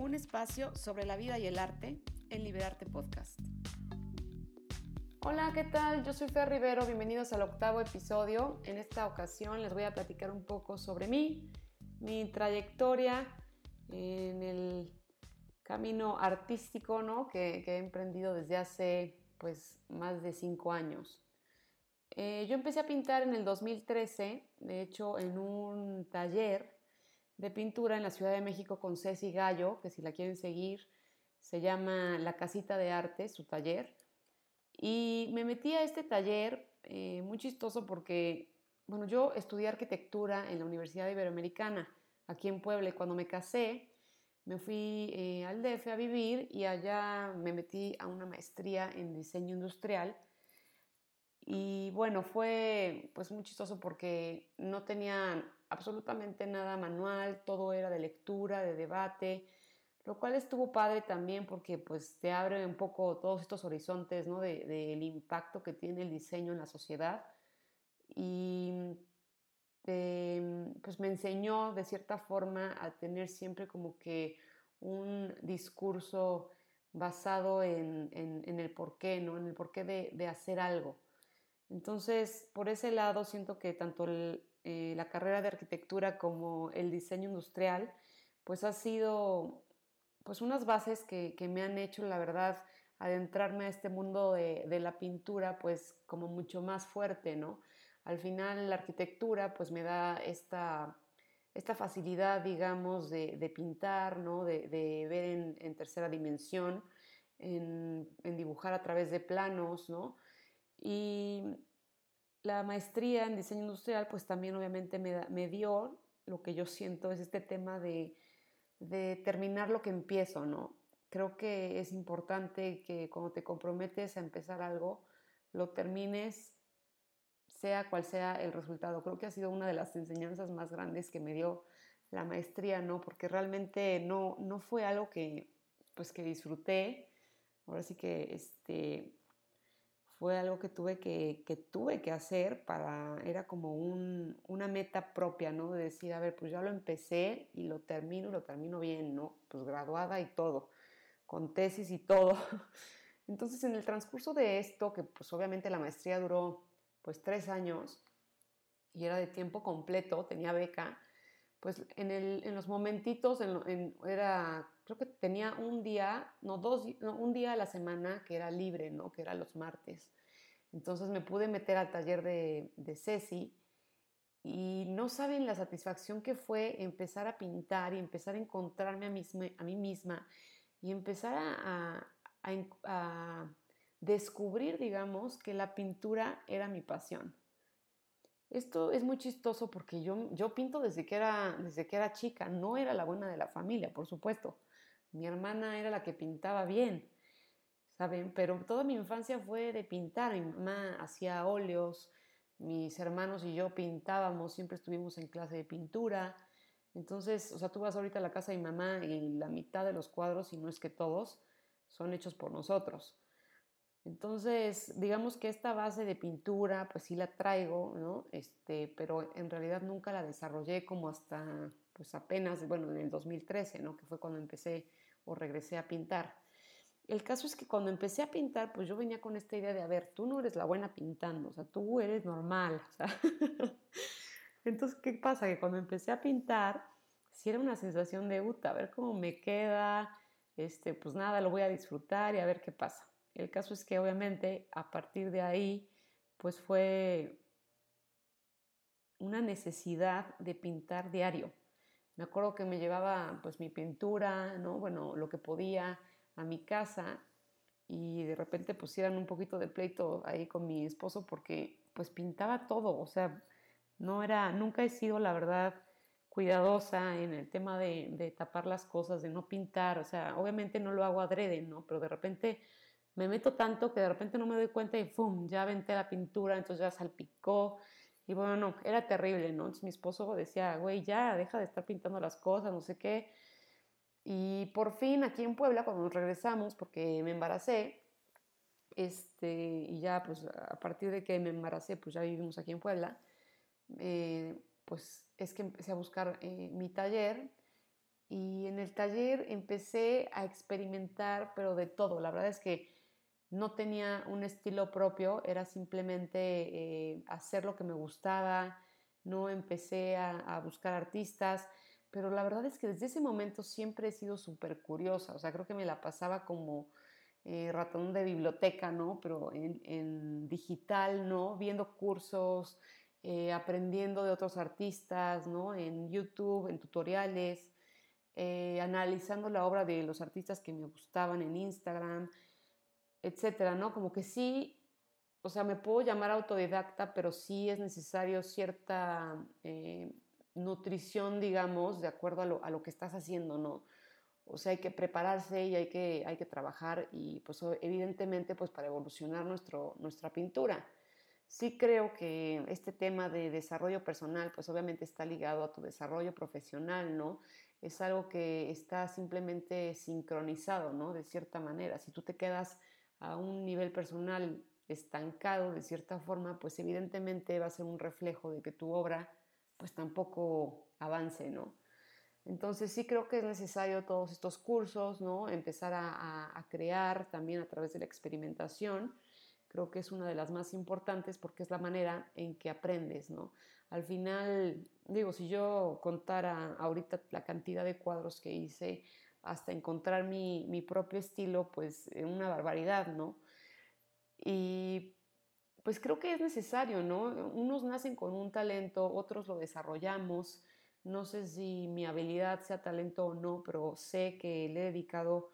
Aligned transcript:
un 0.00 0.14
espacio 0.14 0.74
sobre 0.74 1.04
la 1.04 1.16
vida 1.16 1.38
y 1.38 1.46
el 1.46 1.58
arte 1.58 2.00
en 2.30 2.44
Liberarte 2.44 2.86
Podcast. 2.86 3.38
Hola, 5.20 5.52
¿qué 5.54 5.64
tal? 5.64 6.02
Yo 6.02 6.12
soy 6.12 6.28
Fer 6.28 6.48
Rivero, 6.48 6.86
bienvenidos 6.86 7.32
al 7.32 7.42
octavo 7.42 7.80
episodio. 7.80 8.60
En 8.64 8.78
esta 8.78 9.06
ocasión 9.06 9.60
les 9.60 9.72
voy 9.72 9.84
a 9.84 9.92
platicar 9.92 10.30
un 10.30 10.44
poco 10.44 10.78
sobre 10.78 11.06
mí, 11.06 11.50
mi 12.00 12.24
trayectoria 12.32 13.26
en 13.90 14.42
el 14.42 14.90
camino 15.62 16.18
artístico 16.18 17.02
¿no? 17.02 17.28
que, 17.28 17.62
he 17.66 17.76
emprendido 17.76 18.34
desde 18.34 18.56
hace 18.56 19.20
pues, 19.38 19.78
más 19.88 20.22
de 20.22 20.32
cinco 20.32 20.72
años. 20.72 21.20
Eh, 22.16 22.46
yo 22.48 22.54
empecé 22.54 22.80
a 22.80 22.86
pintar 22.86 23.22
en 23.22 23.34
el 23.34 23.44
2013, 23.44 24.42
de 24.58 24.82
hecho 24.82 25.18
en 25.18 25.38
un 25.38 26.06
taller 26.10 26.71
de 27.42 27.50
pintura 27.50 27.96
en 27.96 28.04
la 28.04 28.10
Ciudad 28.10 28.32
de 28.32 28.40
México 28.40 28.78
con 28.78 28.96
Ceci 28.96 29.32
Gallo, 29.32 29.80
que 29.82 29.90
si 29.90 30.00
la 30.00 30.12
quieren 30.12 30.36
seguir, 30.36 30.88
se 31.40 31.60
llama 31.60 32.16
La 32.18 32.34
Casita 32.34 32.78
de 32.78 32.90
Arte, 32.92 33.28
su 33.28 33.44
taller. 33.44 33.94
Y 34.80 35.28
me 35.32 35.44
metí 35.44 35.72
a 35.72 35.82
este 35.82 36.04
taller, 36.04 36.72
eh, 36.84 37.20
muy 37.22 37.38
chistoso 37.38 37.84
porque, 37.84 38.54
bueno, 38.86 39.06
yo 39.06 39.32
estudié 39.34 39.68
arquitectura 39.68 40.50
en 40.50 40.60
la 40.60 40.64
Universidad 40.64 41.10
Iberoamericana, 41.10 41.92
aquí 42.28 42.46
en 42.46 42.60
Puebla, 42.60 42.88
y 42.90 42.92
cuando 42.92 43.16
me 43.16 43.26
casé, 43.26 43.90
me 44.44 44.58
fui 44.58 45.10
eh, 45.12 45.44
al 45.44 45.62
DF 45.62 45.88
a 45.88 45.96
vivir 45.96 46.48
y 46.50 46.64
allá 46.64 47.32
me 47.36 47.52
metí 47.52 47.96
a 47.98 48.06
una 48.06 48.24
maestría 48.24 48.88
en 48.94 49.14
diseño 49.14 49.54
industrial. 49.54 50.16
Y 51.44 51.90
bueno, 51.92 52.22
fue 52.22 53.10
pues 53.14 53.32
muy 53.32 53.42
chistoso 53.42 53.80
porque 53.80 54.52
no 54.58 54.84
tenía 54.84 55.44
absolutamente 55.72 56.46
nada 56.46 56.76
manual, 56.76 57.42
todo 57.44 57.72
era 57.72 57.88
de 57.88 57.98
lectura, 57.98 58.60
de 58.60 58.74
debate, 58.74 59.48
lo 60.04 60.18
cual 60.18 60.34
estuvo 60.34 60.70
padre 60.70 61.00
también 61.00 61.46
porque 61.46 61.78
pues 61.78 62.18
te 62.20 62.30
abre 62.30 62.66
un 62.66 62.74
poco 62.74 63.16
todos 63.16 63.40
estos 63.40 63.64
horizontes 63.64 64.26
¿no? 64.26 64.40
del 64.40 64.68
de, 64.68 64.92
impacto 64.92 65.62
que 65.62 65.72
tiene 65.72 66.02
el 66.02 66.10
diseño 66.10 66.52
en 66.52 66.58
la 66.58 66.66
sociedad 66.66 67.24
y 68.14 68.72
pues 69.84 71.00
me 71.00 71.08
enseñó 71.08 71.72
de 71.72 71.84
cierta 71.84 72.18
forma 72.18 72.76
a 72.80 72.90
tener 72.90 73.28
siempre 73.28 73.66
como 73.66 73.98
que 73.98 74.36
un 74.80 75.34
discurso 75.42 76.52
basado 76.92 77.62
en, 77.62 78.10
el 78.12 78.70
porqué, 78.70 79.20
¿no? 79.20 79.38
en 79.38 79.46
el 79.46 79.54
porqué 79.54 79.84
de, 79.84 80.10
de 80.12 80.28
hacer 80.28 80.60
algo. 80.60 80.96
Entonces, 81.70 82.48
por 82.52 82.68
ese 82.68 82.92
lado, 82.92 83.24
siento 83.24 83.58
que 83.58 83.72
tanto 83.72 84.04
el, 84.04 84.44
eh, 84.64 84.94
la 84.96 85.08
carrera 85.08 85.42
de 85.42 85.48
arquitectura 85.48 86.18
como 86.18 86.70
el 86.72 86.90
diseño 86.90 87.28
industrial, 87.28 87.92
pues 88.44 88.62
ha 88.64 88.72
sido 88.72 89.64
pues 90.22 90.40
unas 90.40 90.66
bases 90.66 91.02
que, 91.04 91.34
me 91.48 91.62
han 91.62 91.78
hecho, 91.78 92.04
la 92.04 92.18
verdad, 92.18 92.62
adentrarme 92.98 93.64
a 93.64 93.68
este 93.68 93.88
mundo 93.88 94.32
de, 94.32 94.78
la 94.80 94.98
pintura, 94.98 95.58
pues 95.58 95.96
como 96.06 96.28
mucho 96.28 96.62
más 96.62 96.86
fuerte, 96.86 97.34
¿no? 97.34 97.60
Al 98.04 98.18
final 98.18 98.70
la 98.70 98.76
arquitectura 98.76 99.54
pues 99.54 99.72
me 99.72 99.82
da 99.82 100.16
esta, 100.16 100.96
esta 101.54 101.74
facilidad, 101.74 102.42
digamos, 102.42 103.10
de, 103.10 103.52
pintar, 103.54 104.18
¿no? 104.18 104.44
De, 104.44 104.68
ver 105.08 105.56
en, 105.58 105.74
tercera 105.74 106.08
dimensión, 106.08 106.84
en, 107.38 108.08
en, 108.22 108.36
dibujar 108.36 108.72
a 108.72 108.82
través 108.82 109.10
de 109.10 109.18
planos, 109.18 109.90
¿no? 109.90 110.16
Y 110.80 111.56
la 112.42 112.62
maestría 112.62 113.26
en 113.26 113.36
diseño 113.36 113.62
industrial, 113.62 114.08
pues 114.08 114.26
también 114.26 114.56
obviamente 114.56 114.98
me, 114.98 115.48
dio 115.48 115.98
lo 116.26 116.42
que 116.42 116.54
yo 116.54 116.66
siento 116.66 117.12
es 117.12 117.20
este 117.20 117.40
tema 117.40 117.78
de, 117.78 118.16
terminar 119.24 119.70
lo 119.70 119.80
que 119.80 119.90
empiezo, 119.90 120.44
¿no? 120.44 120.74
Creo 121.08 121.36
que 121.36 121.78
es 121.78 121.92
importante 121.92 122.82
que 122.82 123.08
cuando 123.10 123.30
te 123.32 123.44
comprometes 123.44 124.16
a 124.16 124.20
empezar 124.20 124.60
algo, 124.60 125.04
lo 125.52 125.68
termines, 125.68 126.54
sea 127.46 127.88
cual 127.88 128.02
sea 128.02 128.34
el 128.42 128.52
resultado. 128.52 129.02
Creo 129.02 129.18
que 129.18 129.26
ha 129.26 129.30
sido 129.30 129.50
una 129.50 129.66
de 129.66 129.74
las 129.74 129.94
enseñanzas 129.94 130.50
más 130.50 130.72
grandes 130.72 131.10
que 131.10 131.20
me 131.20 131.34
dio 131.34 131.64
la 132.10 132.24
maestría, 132.24 132.80
¿no? 132.80 133.00
Porque 133.00 133.28
realmente 133.28 134.00
no, 134.00 134.36
no 134.40 134.58
fue 134.58 134.84
algo 134.84 135.10
que, 135.10 135.52
pues, 135.94 136.12
que 136.12 136.24
disfruté. 136.24 137.08
Ahora 137.66 137.82
sí 137.82 137.94
que, 137.94 138.34
este, 138.34 139.12
fue 140.22 140.38
algo 140.38 140.60
que 140.60 140.68
tuve 140.68 141.00
que, 141.00 141.66
tuve 141.72 142.00
que 142.00 142.12
hacer 142.12 142.64
para, 142.64 143.20
era 143.24 143.44
como 143.44 143.74
una 143.74 144.68
meta 144.68 145.12
propia, 145.12 145.50
¿no? 145.50 145.72
De 145.72 145.82
decir, 145.82 146.12
a 146.12 146.20
ver, 146.20 146.36
pues 146.36 146.52
ya 146.52 146.62
lo 146.62 146.70
empecé 146.70 147.50
y 147.54 147.64
lo 147.64 147.80
termino, 147.80 148.30
lo 148.30 148.44
termino 148.44 148.78
bien, 148.78 149.16
¿no? 149.16 149.34
Pues 149.48 149.64
graduada 149.64 150.20
y 150.20 150.26
todo, 150.26 150.70
con 151.26 151.52
tesis 151.54 151.90
y 151.90 151.98
todo. 151.98 152.36
Entonces, 153.26 153.64
en 153.64 153.74
el 153.74 153.84
transcurso 153.84 154.32
de 154.32 154.60
esto, 154.60 154.92
que 154.92 155.02
pues 155.02 155.32
obviamente 155.32 155.68
la 155.70 155.80
maestría 155.80 156.20
duró 156.20 156.68
pues 157.02 157.20
tres 157.20 157.48
años 157.48 158.00
y 158.94 159.06
era 159.06 159.16
de 159.16 159.26
tiempo 159.26 159.64
completo, 159.64 160.24
tenía 160.26 160.52
beca, 160.52 161.00
pues 161.58 161.84
en, 161.96 162.12
el, 162.12 162.44
en 162.44 162.54
los 162.54 162.68
momentitos, 162.68 163.40
era, 164.06 164.71
creo 164.84 164.98
que 164.98 165.06
tenía 165.06 165.54
un 165.54 165.82
día, 165.82 166.34
no, 166.40 166.58
dos, 166.58 166.86
un 167.02 167.32
día 167.32 167.52
a 167.52 167.56
la 167.56 167.66
semana 167.66 168.24
que 168.26 168.36
era 168.36 168.50
libre, 168.50 168.90
¿no? 168.90 169.12
Que 169.12 169.22
era 169.22 169.34
los 169.34 169.54
martes. 169.56 170.12
Entonces 170.72 171.08
me 171.08 171.20
pude 171.20 171.48
meter 171.48 171.76
al 171.76 171.90
taller 171.90 172.22
de, 172.22 172.72
de 172.76 172.96
Ceci 172.96 173.54
y 174.42 174.86
no 174.88 175.08
saben 175.08 175.46
la 175.46 175.54
satisfacción 175.54 176.20
que 176.20 176.34
fue 176.34 176.82
empezar 176.82 177.26
a 177.26 177.38
pintar 177.38 177.94
y 177.94 177.98
empezar 177.98 178.34
a 178.34 178.38
encontrarme 178.38 179.06
a, 179.06 179.08
a 179.08 179.64
mí 179.64 179.76
misma 179.76 180.26
y 180.80 180.90
empezar 180.90 181.36
a, 181.38 182.06
a, 182.84 183.50
descubrir, 184.00 184.78
digamos, 184.78 185.38
que 185.38 185.54
la 185.54 185.76
pintura 185.76 186.42
era 186.48 186.66
mi 186.66 186.80
pasión. 186.80 187.36
Esto 188.50 188.90
es 188.90 189.04
muy 189.04 189.16
chistoso 189.16 189.70
porque 189.70 190.02
yo, 190.02 190.28
yo 190.32 190.52
pinto 190.54 190.80
desde 190.80 191.06
que, 191.06 191.14
era, 191.14 191.56
desde 191.60 191.86
que 191.86 191.94
era 191.94 192.12
chica, 192.12 192.48
no 192.48 192.76
era 192.76 192.94
la 192.94 193.04
buena 193.04 193.28
de 193.28 193.36
la 193.36 193.46
familia, 193.46 193.94
por 193.94 194.06
supuesto. 194.06 194.58
Mi 195.12 195.26
hermana 195.26 195.78
era 195.78 195.90
la 195.90 196.02
que 196.02 196.12
pintaba 196.12 196.64
bien, 196.64 197.08
¿saben? 197.92 198.32
Pero 198.34 198.64
toda 198.66 198.84
mi 198.84 198.94
infancia 198.94 199.38
fue 199.38 199.72
de 199.72 199.84
pintar. 199.84 200.32
Mi 200.32 200.40
mamá 200.40 200.96
hacía 201.00 201.46
óleos, 201.46 202.10
mis 202.58 202.98
hermanos 202.98 203.44
y 203.44 203.54
yo 203.54 203.74
pintábamos, 203.74 204.54
siempre 204.54 204.76
estuvimos 204.76 205.18
en 205.18 205.28
clase 205.28 205.56
de 205.56 205.64
pintura. 205.64 206.36
Entonces, 206.94 207.52
o 207.52 207.58
sea, 207.58 207.70
tú 207.70 207.80
vas 207.80 207.96
ahorita 207.96 208.18
a 208.18 208.22
la 208.22 208.30
casa 208.30 208.52
de 208.52 208.58
mi 208.58 208.64
mamá 208.64 209.04
y 209.04 209.34
la 209.34 209.48
mitad 209.48 209.84
de 209.84 209.92
los 209.92 210.08
cuadros, 210.08 210.48
si 210.48 210.58
no 210.58 210.68
es 210.68 210.78
que 210.80 210.90
todos, 210.90 211.40
son 211.88 212.12
hechos 212.12 212.34
por 212.34 212.50
nosotros. 212.50 213.21
Entonces, 214.04 214.98
digamos 214.98 215.36
que 215.36 215.48
esta 215.48 215.72
base 215.74 216.04
de 216.04 216.16
pintura, 216.16 216.88
pues 216.90 217.04
sí 217.04 217.14
la 217.14 217.28
traigo, 217.28 217.94
¿no? 217.96 218.26
Este, 218.32 218.88
pero 218.96 219.30
en 219.36 219.48
realidad 219.48 219.82
nunca 219.82 220.12
la 220.12 220.24
desarrollé 220.24 220.84
como 220.84 221.08
hasta, 221.08 221.70
pues 221.92 222.14
apenas, 222.14 222.66
bueno, 222.66 222.90
en 222.90 222.96
el 222.96 223.10
2013, 223.10 223.78
¿no? 223.78 223.96
Que 223.96 224.04
fue 224.06 224.18
cuando 224.18 224.38
empecé 224.40 224.90
o 225.24 225.34
regresé 225.36 225.78
a 225.78 225.86
pintar. 225.86 226.34
El 227.06 227.22
caso 227.22 227.46
es 227.46 227.54
que 227.54 227.66
cuando 227.66 227.90
empecé 227.90 228.22
a 228.22 228.30
pintar, 228.30 228.72
pues 228.72 228.88
yo 228.88 228.96
venía 228.96 229.20
con 229.20 229.36
esta 229.36 229.56
idea 229.56 229.72
de, 229.72 229.82
a 229.82 229.86
ver, 229.86 230.12
tú 230.14 230.26
no 230.26 230.40
eres 230.40 230.56
la 230.56 230.64
buena 230.64 230.94
pintando, 230.94 231.50
o 231.50 231.52
sea, 231.52 231.64
tú 231.64 232.00
eres 232.00 232.24
normal. 232.24 232.82
O 232.88 232.92
sea. 232.92 233.06
Entonces, 234.64 234.98
¿qué 235.00 235.12
pasa? 235.14 235.46
Que 235.46 235.60
cuando 235.60 235.78
empecé 235.78 236.10
a 236.12 236.20
pintar, 236.20 236.84
sí 237.30 237.50
era 237.50 237.58
una 237.58 237.76
sensación 237.76 238.28
de, 238.28 238.40
uta, 238.40 238.70
a 238.70 238.72
ver 238.72 238.90
cómo 238.90 239.14
me 239.14 239.40
queda, 239.40 240.16
este, 240.56 240.94
pues 240.94 241.14
nada, 241.14 241.40
lo 241.40 241.50
voy 241.50 241.62
a 241.62 241.68
disfrutar 241.68 242.34
y 242.34 242.38
a 242.38 242.46
ver 242.46 242.60
qué 242.60 242.72
pasa. 242.72 243.11
El 243.34 243.50
caso 243.50 243.74
es 243.74 243.84
que 243.84 243.98
obviamente 243.98 244.68
a 244.72 244.90
partir 244.90 245.30
de 245.30 245.40
ahí, 245.40 245.88
pues 246.36 246.60
fue 246.60 247.38
una 249.18 249.40
necesidad 249.40 250.36
de 250.38 250.54
pintar 250.54 251.10
diario. 251.10 251.52
Me 252.16 252.24
acuerdo 252.24 252.54
que 252.54 252.64
me 252.64 252.78
llevaba 252.78 253.40
pues 253.42 253.58
mi 253.60 253.70
pintura, 253.70 254.58
¿no? 254.58 254.78
Bueno, 254.78 255.16
lo 255.16 255.28
que 255.28 255.38
podía 255.38 255.98
a 256.36 256.44
mi 256.44 256.64
casa 256.64 257.24
y 257.88 258.24
de 258.24 258.34
repente 258.34 258.74
pusieran 258.74 259.16
un 259.16 259.26
poquito 259.26 259.58
de 259.58 259.68
pleito 259.68 260.22
ahí 260.24 260.46
con 260.46 260.66
mi 260.66 260.84
esposo 260.84 261.26
porque 261.26 261.84
pues 261.94 262.10
pintaba 262.10 262.66
todo, 262.66 262.98
o 262.98 263.06
sea, 263.06 263.44
no 263.98 264.22
era, 264.22 264.50
nunca 264.52 264.82
he 264.82 264.88
sido 264.88 265.18
la 265.18 265.32
verdad 265.32 265.74
cuidadosa 266.28 267.18
en 267.18 267.34
el 267.34 267.50
tema 267.50 267.78
de, 267.78 268.08
de 268.12 268.30
tapar 268.30 268.66
las 268.66 268.86
cosas, 268.86 269.22
de 269.22 269.28
no 269.28 269.48
pintar, 269.48 269.98
o 269.98 270.04
sea, 270.04 270.36
obviamente 270.38 270.80
no 270.80 270.92
lo 270.92 271.04
hago 271.04 271.20
adrede, 271.20 271.62
¿no? 271.62 271.86
Pero 271.86 272.00
de 272.00 272.08
repente 272.08 272.62
me 273.14 273.28
meto 273.28 273.54
tanto 273.54 273.92
que 273.92 274.00
de 274.00 274.08
repente 274.08 274.38
no 274.38 274.46
me 274.46 274.56
doy 274.56 274.68
cuenta 274.68 274.98
y 274.98 275.04
¡fum! 275.04 275.48
Ya 275.48 275.62
aventé 275.62 275.94
la 275.94 276.08
pintura, 276.08 276.56
entonces 276.56 276.80
ya 276.80 276.90
salpicó. 276.90 277.78
Y 278.26 278.34
bueno, 278.34 278.56
no, 278.56 278.74
era 278.84 279.06
terrible, 279.06 279.52
¿no? 279.52 279.64
Entonces 279.64 279.82
mi 279.82 279.90
esposo 279.90 280.34
decía, 280.34 280.76
güey, 280.76 281.02
ya, 281.02 281.36
deja 281.36 281.58
de 281.58 281.64
estar 281.64 281.84
pintando 281.84 282.20
las 282.20 282.36
cosas, 282.36 282.72
no 282.72 282.80
sé 282.80 282.96
qué. 282.96 283.32
Y 284.24 284.66
por 284.66 284.92
fin 284.92 285.24
aquí 285.24 285.42
en 285.42 285.56
Puebla, 285.56 285.84
cuando 285.84 286.04
nos 286.04 286.14
regresamos, 286.14 286.74
porque 286.74 287.22
me 287.24 287.32
embaracé, 287.32 288.02
este, 288.96 289.86
y 289.88 290.00
ya 290.00 290.22
pues 290.22 290.44
a 290.44 290.78
partir 290.78 291.10
de 291.10 291.24
que 291.24 291.38
me 291.40 291.50
embaracé, 291.50 291.96
pues 291.96 292.14
ya 292.14 292.22
vivimos 292.22 292.58
aquí 292.58 292.72
en 292.72 292.80
Puebla, 292.80 293.18
eh, 293.98 294.62
pues 294.84 295.26
es 295.38 295.54
que 295.54 295.62
empecé 295.62 295.92
a 295.92 295.94
buscar 295.94 296.38
eh, 296.40 296.70
mi 296.72 296.88
taller 296.88 297.50
y 298.28 298.66
en 298.66 298.78
el 298.78 298.94
taller 298.94 299.46
empecé 299.48 300.30
a 300.32 300.44
experimentar, 300.44 301.52
pero 301.54 301.74
de 301.74 301.86
todo. 301.86 302.20
La 302.20 302.30
verdad 302.30 302.48
es 302.48 302.60
que 302.60 302.91
no 303.52 303.72
tenía 303.72 304.24
un 304.28 304.42
estilo 304.44 304.90
propio, 304.90 305.42
era 305.44 305.66
simplemente 305.66 306.38
eh, 306.38 307.22
hacer 307.28 307.66
lo 307.66 307.76
que 307.76 307.84
me 307.84 307.92
gustaba, 307.92 308.82
no 309.24 309.50
empecé 309.50 310.16
a, 310.16 310.58
buscar 310.64 310.94
artistas, 310.94 311.68
pero 312.10 312.30
la 312.30 312.42
verdad 312.44 312.64
es 312.64 312.78
que 312.78 312.88
desde 312.88 313.06
ese 313.06 313.20
momento 313.20 313.62
siempre 313.62 314.08
he 314.08 314.12
sido 314.12 314.38
súper 314.38 314.80
curiosa, 314.80 315.34
o 315.34 315.38
sea, 315.38 315.52
creo 315.52 315.66
que 315.66 315.74
me 315.74 315.84
la 315.84 316.00
pasaba 316.00 316.46
como 316.46 316.88
eh, 317.44 317.70
ratón 317.72 318.14
de 318.14 318.24
biblioteca, 318.24 318.90
¿no? 318.90 319.20
Pero 319.20 319.52
en, 319.52 320.48
digital, 320.48 321.28
¿no? 321.28 321.58
Viendo 321.58 321.94
cursos, 321.98 322.78
eh, 323.22 323.52
aprendiendo 323.52 324.24
de 324.24 324.30
otros 324.30 324.56
artistas, 324.56 325.46
¿no? 325.46 325.74
En 325.74 326.10
YouTube, 326.10 326.68
en 326.68 326.78
tutoriales, 326.80 327.68
analizando 328.80 329.50
la 329.50 329.66
obra 329.66 329.84
de 329.84 330.02
los 330.04 330.22
artistas 330.22 330.58
que 330.58 330.72
me 330.72 330.86
gustaban 330.86 331.42
en 331.42 331.54
Instagram, 331.54 332.30
etcétera, 333.22 333.74
¿no? 333.74 333.92
Como 333.94 334.12
que 334.12 334.22
sí, 334.22 334.78
o 335.42 335.48
sea, 335.48 335.64
me 335.64 335.76
puedo 335.76 336.02
llamar 336.02 336.30
autodidacta, 336.30 337.14
pero 337.14 337.32
sí 337.32 337.68
es 337.68 337.78
necesario 337.78 338.42
cierta 338.42 339.36
eh, 339.64 340.12
nutrición, 340.54 341.40
digamos, 341.40 342.00
de 342.00 342.08
acuerdo 342.08 342.60
a 342.62 342.70
lo, 342.70 342.82
que 342.82 342.90
estás 342.90 343.12
haciendo, 343.14 343.58
¿no? 343.58 343.84
O 344.44 344.58
sea, 344.58 344.70
hay 344.70 344.78
que 344.78 344.90
prepararse 344.90 345.64
y 345.66 345.76
hay 345.76 345.88
que, 345.88 346.24
hay 346.26 346.36
que 346.36 346.46
trabajar 346.46 347.08
y 347.12 347.40
pues 347.40 347.62
evidentemente 347.80 348.54
pues 348.54 348.70
para 348.70 348.88
evolucionar 348.88 349.44
nuestro, 349.46 349.94
nuestra 349.98 350.30
pintura. 350.30 350.84
Sí 351.46 351.76
creo 351.78 352.12
que 352.14 352.64
este 352.68 352.92
tema 352.92 353.28
de 353.28 353.50
desarrollo 353.50 354.02
personal 354.02 354.52
pues 354.52 354.68
obviamente 354.68 355.04
está 355.04 355.24
ligado 355.24 355.62
a 355.62 355.72
tu 355.72 355.80
desarrollo 355.80 356.34
profesional, 356.34 357.16
¿no? 357.16 357.40
Es 357.80 358.00
algo 358.00 358.28
que 358.28 358.70
está 358.70 359.06
simplemente 359.06 359.94
sincronizado, 359.94 360.92
¿no? 360.92 361.12
De 361.12 361.24
cierta 361.24 361.60
manera. 361.60 361.98
Si 361.98 362.10
tú 362.10 362.22
te 362.22 362.36
quedas 362.36 362.78
a 363.22 363.36
un 363.36 363.64
nivel 363.64 363.92
personal 363.92 364.62
estancado 364.88 365.72
de 365.72 365.82
cierta 365.82 366.18
forma, 366.18 366.58
pues 366.58 366.78
evidentemente 366.78 367.58
va 367.58 367.66
a 367.66 367.70
ser 367.70 367.86
un 367.86 367.98
reflejo 367.98 368.50
de 368.50 368.62
que 368.62 368.72
tu 368.72 368.90
obra 368.92 369.32
pues 369.76 369.92
tampoco 369.92 370.88
avance, 370.98 371.50
¿no? 371.50 371.74
Entonces 372.44 372.92
sí 372.92 373.06
creo 373.06 373.28
que 373.28 373.38
es 373.38 373.44
necesario 373.44 374.04
todos 374.04 374.32
estos 374.32 374.58
cursos, 374.58 375.20
¿no? 375.20 375.48
Empezar 375.48 375.92
a, 375.94 376.66
crear 376.68 377.30
también 377.30 377.60
a 377.60 377.66
través 377.66 377.92
de 377.92 378.00
la 378.00 378.04
experimentación. 378.04 379.14
Creo 379.68 379.90
que 379.90 380.00
es 380.00 380.10
una 380.10 380.26
de 380.26 380.34
las 380.34 380.50
más 380.50 380.74
importantes 380.74 381.38
porque 381.38 381.62
es 381.62 381.70
la 381.70 381.78
manera 381.78 382.30
en 382.34 382.56
que 382.56 382.70
aprendes, 382.70 383.30
¿no? 383.30 383.52
Al 383.90 384.02
final, 384.02 384.88
digo, 385.06 385.32
si 385.32 385.48
yo 385.48 386.00
contara 386.02 386.74
ahorita 386.78 387.20
la 387.30 387.44
cantidad 387.44 387.84
de 387.84 387.98
cuadros 387.98 388.40
que 388.40 388.50
hice, 388.50 389.04
hasta 389.42 389.72
encontrar 389.72 390.24
mi, 390.24 390.66
mi 390.68 390.82
propio 390.82 391.18
estilo, 391.18 391.70
pues 391.70 392.08
una 392.14 392.48
barbaridad, 392.48 393.08
¿no? 393.08 393.38
Y 394.44 395.14
pues 395.82 395.98
creo 396.00 396.18
que 396.18 396.32
es 396.32 396.40
necesario, 396.40 397.02
¿no? 397.02 397.24
Unos 397.48 397.82
nacen 397.84 398.14
con 398.14 398.32
un 398.32 398.52
talento, 398.52 399.12
otros 399.12 399.48
lo 399.48 399.58
desarrollamos. 399.58 400.64
No 401.04 401.24
sé 401.24 401.46
si 401.46 401.88
mi 401.88 402.06
habilidad 402.06 402.62
sea 402.62 402.82
talento 402.82 403.26
o 403.26 403.34
no, 403.34 403.62
pero 403.64 403.96
sé 403.96 404.38
que 404.38 404.68
le 404.68 404.82
he 404.82 404.84
dedicado 404.84 405.52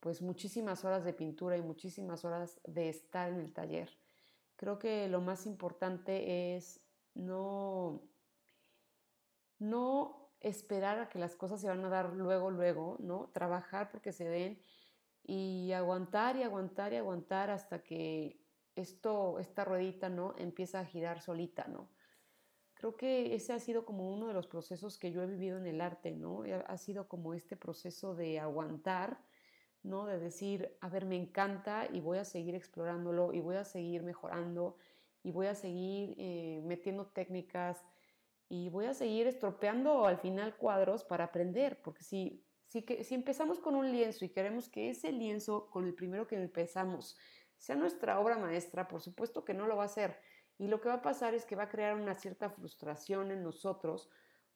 pues 0.00 0.22
muchísimas 0.22 0.84
horas 0.84 1.04
de 1.04 1.12
pintura 1.12 1.56
y 1.56 1.62
muchísimas 1.62 2.24
horas 2.24 2.60
de 2.64 2.88
estar 2.88 3.30
en 3.30 3.40
el 3.40 3.52
taller. 3.52 3.90
Creo 4.56 4.78
que 4.78 5.08
lo 5.08 5.20
más 5.20 5.46
importante 5.46 6.56
es 6.56 6.80
no, 7.14 8.02
no 9.58 10.25
esperar 10.40 10.98
a 10.98 11.08
que 11.08 11.18
las 11.18 11.36
cosas 11.36 11.60
se 11.60 11.68
van 11.68 11.84
a 11.84 11.88
dar 11.88 12.12
luego, 12.12 12.50
luego, 12.50 12.96
¿no? 13.00 13.30
Trabajar 13.32 13.90
porque 13.90 14.12
se 14.12 14.28
den 14.28 14.60
y 15.24 15.72
aguantar 15.72 16.36
y 16.36 16.42
aguantar 16.42 16.92
y 16.92 16.96
aguantar 16.96 17.50
hasta 17.50 17.82
que 17.82 18.40
esto, 18.76 19.38
esta 19.38 19.64
ruedita, 19.64 20.08
¿no? 20.08 20.34
Empieza 20.38 20.80
a 20.80 20.84
girar 20.84 21.20
solita, 21.20 21.66
¿no? 21.66 21.88
Creo 22.74 22.96
que 22.96 23.34
ese 23.34 23.54
ha 23.54 23.58
sido 23.58 23.86
como 23.86 24.12
uno 24.12 24.28
de 24.28 24.34
los 24.34 24.46
procesos 24.46 24.98
que 24.98 25.10
yo 25.10 25.22
he 25.22 25.26
vivido 25.26 25.56
en 25.56 25.66
el 25.66 25.80
arte, 25.80 26.12
¿no? 26.12 26.42
Ha 26.66 26.76
sido 26.76 27.08
como 27.08 27.32
este 27.32 27.56
proceso 27.56 28.14
de 28.14 28.38
aguantar, 28.38 29.18
¿no? 29.82 30.04
De 30.04 30.18
decir, 30.18 30.76
a 30.82 30.90
ver, 30.90 31.06
me 31.06 31.16
encanta 31.16 31.88
y 31.90 32.00
voy 32.00 32.18
a 32.18 32.24
seguir 32.24 32.54
explorándolo 32.54 33.32
y 33.32 33.40
voy 33.40 33.56
a 33.56 33.64
seguir 33.64 34.02
mejorando 34.02 34.76
y 35.22 35.32
voy 35.32 35.46
a 35.46 35.54
seguir 35.54 36.14
eh, 36.18 36.60
metiendo 36.64 37.06
técnicas 37.06 37.82
y 38.48 38.68
voy 38.68 38.86
a 38.86 38.94
seguir 38.94 39.26
estropeando 39.26 40.06
al 40.06 40.18
final 40.18 40.56
cuadros 40.56 41.04
para 41.04 41.24
aprender, 41.24 41.80
porque 41.82 42.02
si, 42.02 42.44
si, 42.66 42.82
que, 42.82 43.02
si 43.04 43.14
empezamos 43.14 43.58
con 43.58 43.74
un 43.74 43.90
lienzo 43.90 44.24
y 44.24 44.28
queremos 44.28 44.68
que 44.68 44.90
ese 44.90 45.12
lienzo, 45.12 45.68
con 45.70 45.86
el 45.86 45.94
primero 45.94 46.26
que 46.26 46.36
empezamos, 46.36 47.16
sea 47.56 47.76
nuestra 47.76 48.20
obra 48.20 48.38
maestra, 48.38 48.86
por 48.86 49.00
supuesto 49.00 49.44
que 49.44 49.54
no 49.54 49.66
lo 49.66 49.76
va 49.76 49.84
a 49.84 49.86
hacer. 49.86 50.20
Y 50.58 50.68
lo 50.68 50.80
que 50.80 50.88
va 50.88 50.96
a 50.96 51.02
pasar 51.02 51.34
es 51.34 51.44
que 51.44 51.56
va 51.56 51.64
a 51.64 51.68
crear 51.68 51.96
una 51.96 52.14
cierta 52.14 52.48
frustración 52.50 53.30
en 53.30 53.42
nosotros 53.42 54.10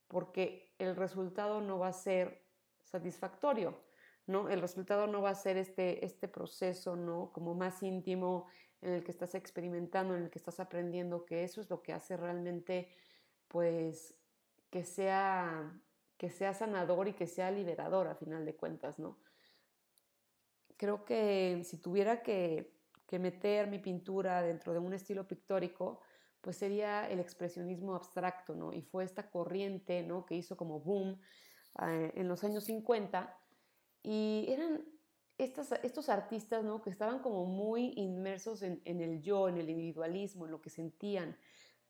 porque 0.09 0.75
el 0.79 0.97
resultado 0.97 1.61
no 1.61 1.79
va 1.79 1.89
a 1.89 1.93
ser 1.93 2.45
satisfactorio, 2.83 3.81
¿no? 4.27 4.49
El 4.49 4.61
resultado 4.61 5.07
no 5.07 5.23
va 5.23 5.31
a 5.31 5.35
ser 5.35 5.57
este, 5.57 6.05
este 6.05 6.27
proceso, 6.27 6.97
¿no? 6.97 7.33
Como 7.33 7.55
más 7.55 7.83
íntimo 7.83 8.47
en 8.81 8.95
el 8.95 9.05
que 9.05 9.11
estás 9.11 9.35
experimentando, 9.35 10.17
en 10.17 10.25
el 10.25 10.31
que 10.31 10.39
estás 10.39 10.59
aprendiendo, 10.59 11.25
que 11.27 11.45
eso 11.45 11.61
es 11.61 11.69
lo 11.71 11.83
que 11.83 11.93
hace 11.93 12.17
realmente 12.17 12.89
pues 13.51 14.15
que 14.71 14.85
sea, 14.85 15.77
que 16.17 16.31
sea 16.31 16.55
sanador 16.55 17.09
y 17.09 17.15
que 17.15 17.27
sea 17.27 17.51
liberador 17.51 18.07
a 18.07 18.15
final 18.15 18.47
de 18.47 18.55
cuentas, 18.55 19.01
¿no? 19.01 19.19
Creo 20.77 21.05
que 21.05 21.63
si 21.65 21.79
tuviera 21.79 22.23
que, 22.23 22.79
meter 23.19 23.67
mi 23.67 23.81
pintura 23.81 24.41
dentro 24.41 24.73
de 24.73 24.79
un 24.79 24.95
estilo 24.95 25.27
pictórico, 25.27 26.01
pues 26.41 26.57
sería 26.57 27.11
el 27.11 27.19
expresionismo 27.19 27.97
abstracto, 27.97 28.55
¿no? 28.55 28.73
Y 28.73 28.83
fue 28.83 29.03
esta 29.03 29.29
corriente, 29.29 30.05
¿no? 30.05 30.25
Que 30.25 30.37
hizo 30.37 30.57
como 30.57 30.79
boom 30.79 31.21
eh, 31.83 32.13
en 32.15 32.29
los 32.29 32.45
años 32.45 32.63
50 32.65 33.37
y 34.05 34.47
eran 34.49 34.85
estos 35.39 36.09
artistas, 36.09 36.63
¿no? 36.63 36.81
Que 36.83 36.91
estaban 36.91 37.19
como 37.19 37.47
muy 37.47 37.95
inmersos 37.97 38.63
en, 38.63 38.81
en, 38.85 39.01
el 39.01 39.21
yo, 39.21 39.49
en 39.49 39.57
el 39.57 39.69
individualismo, 39.69 40.45
en 40.45 40.53
lo 40.53 40.61
que 40.63 40.71
sentían, 40.71 41.37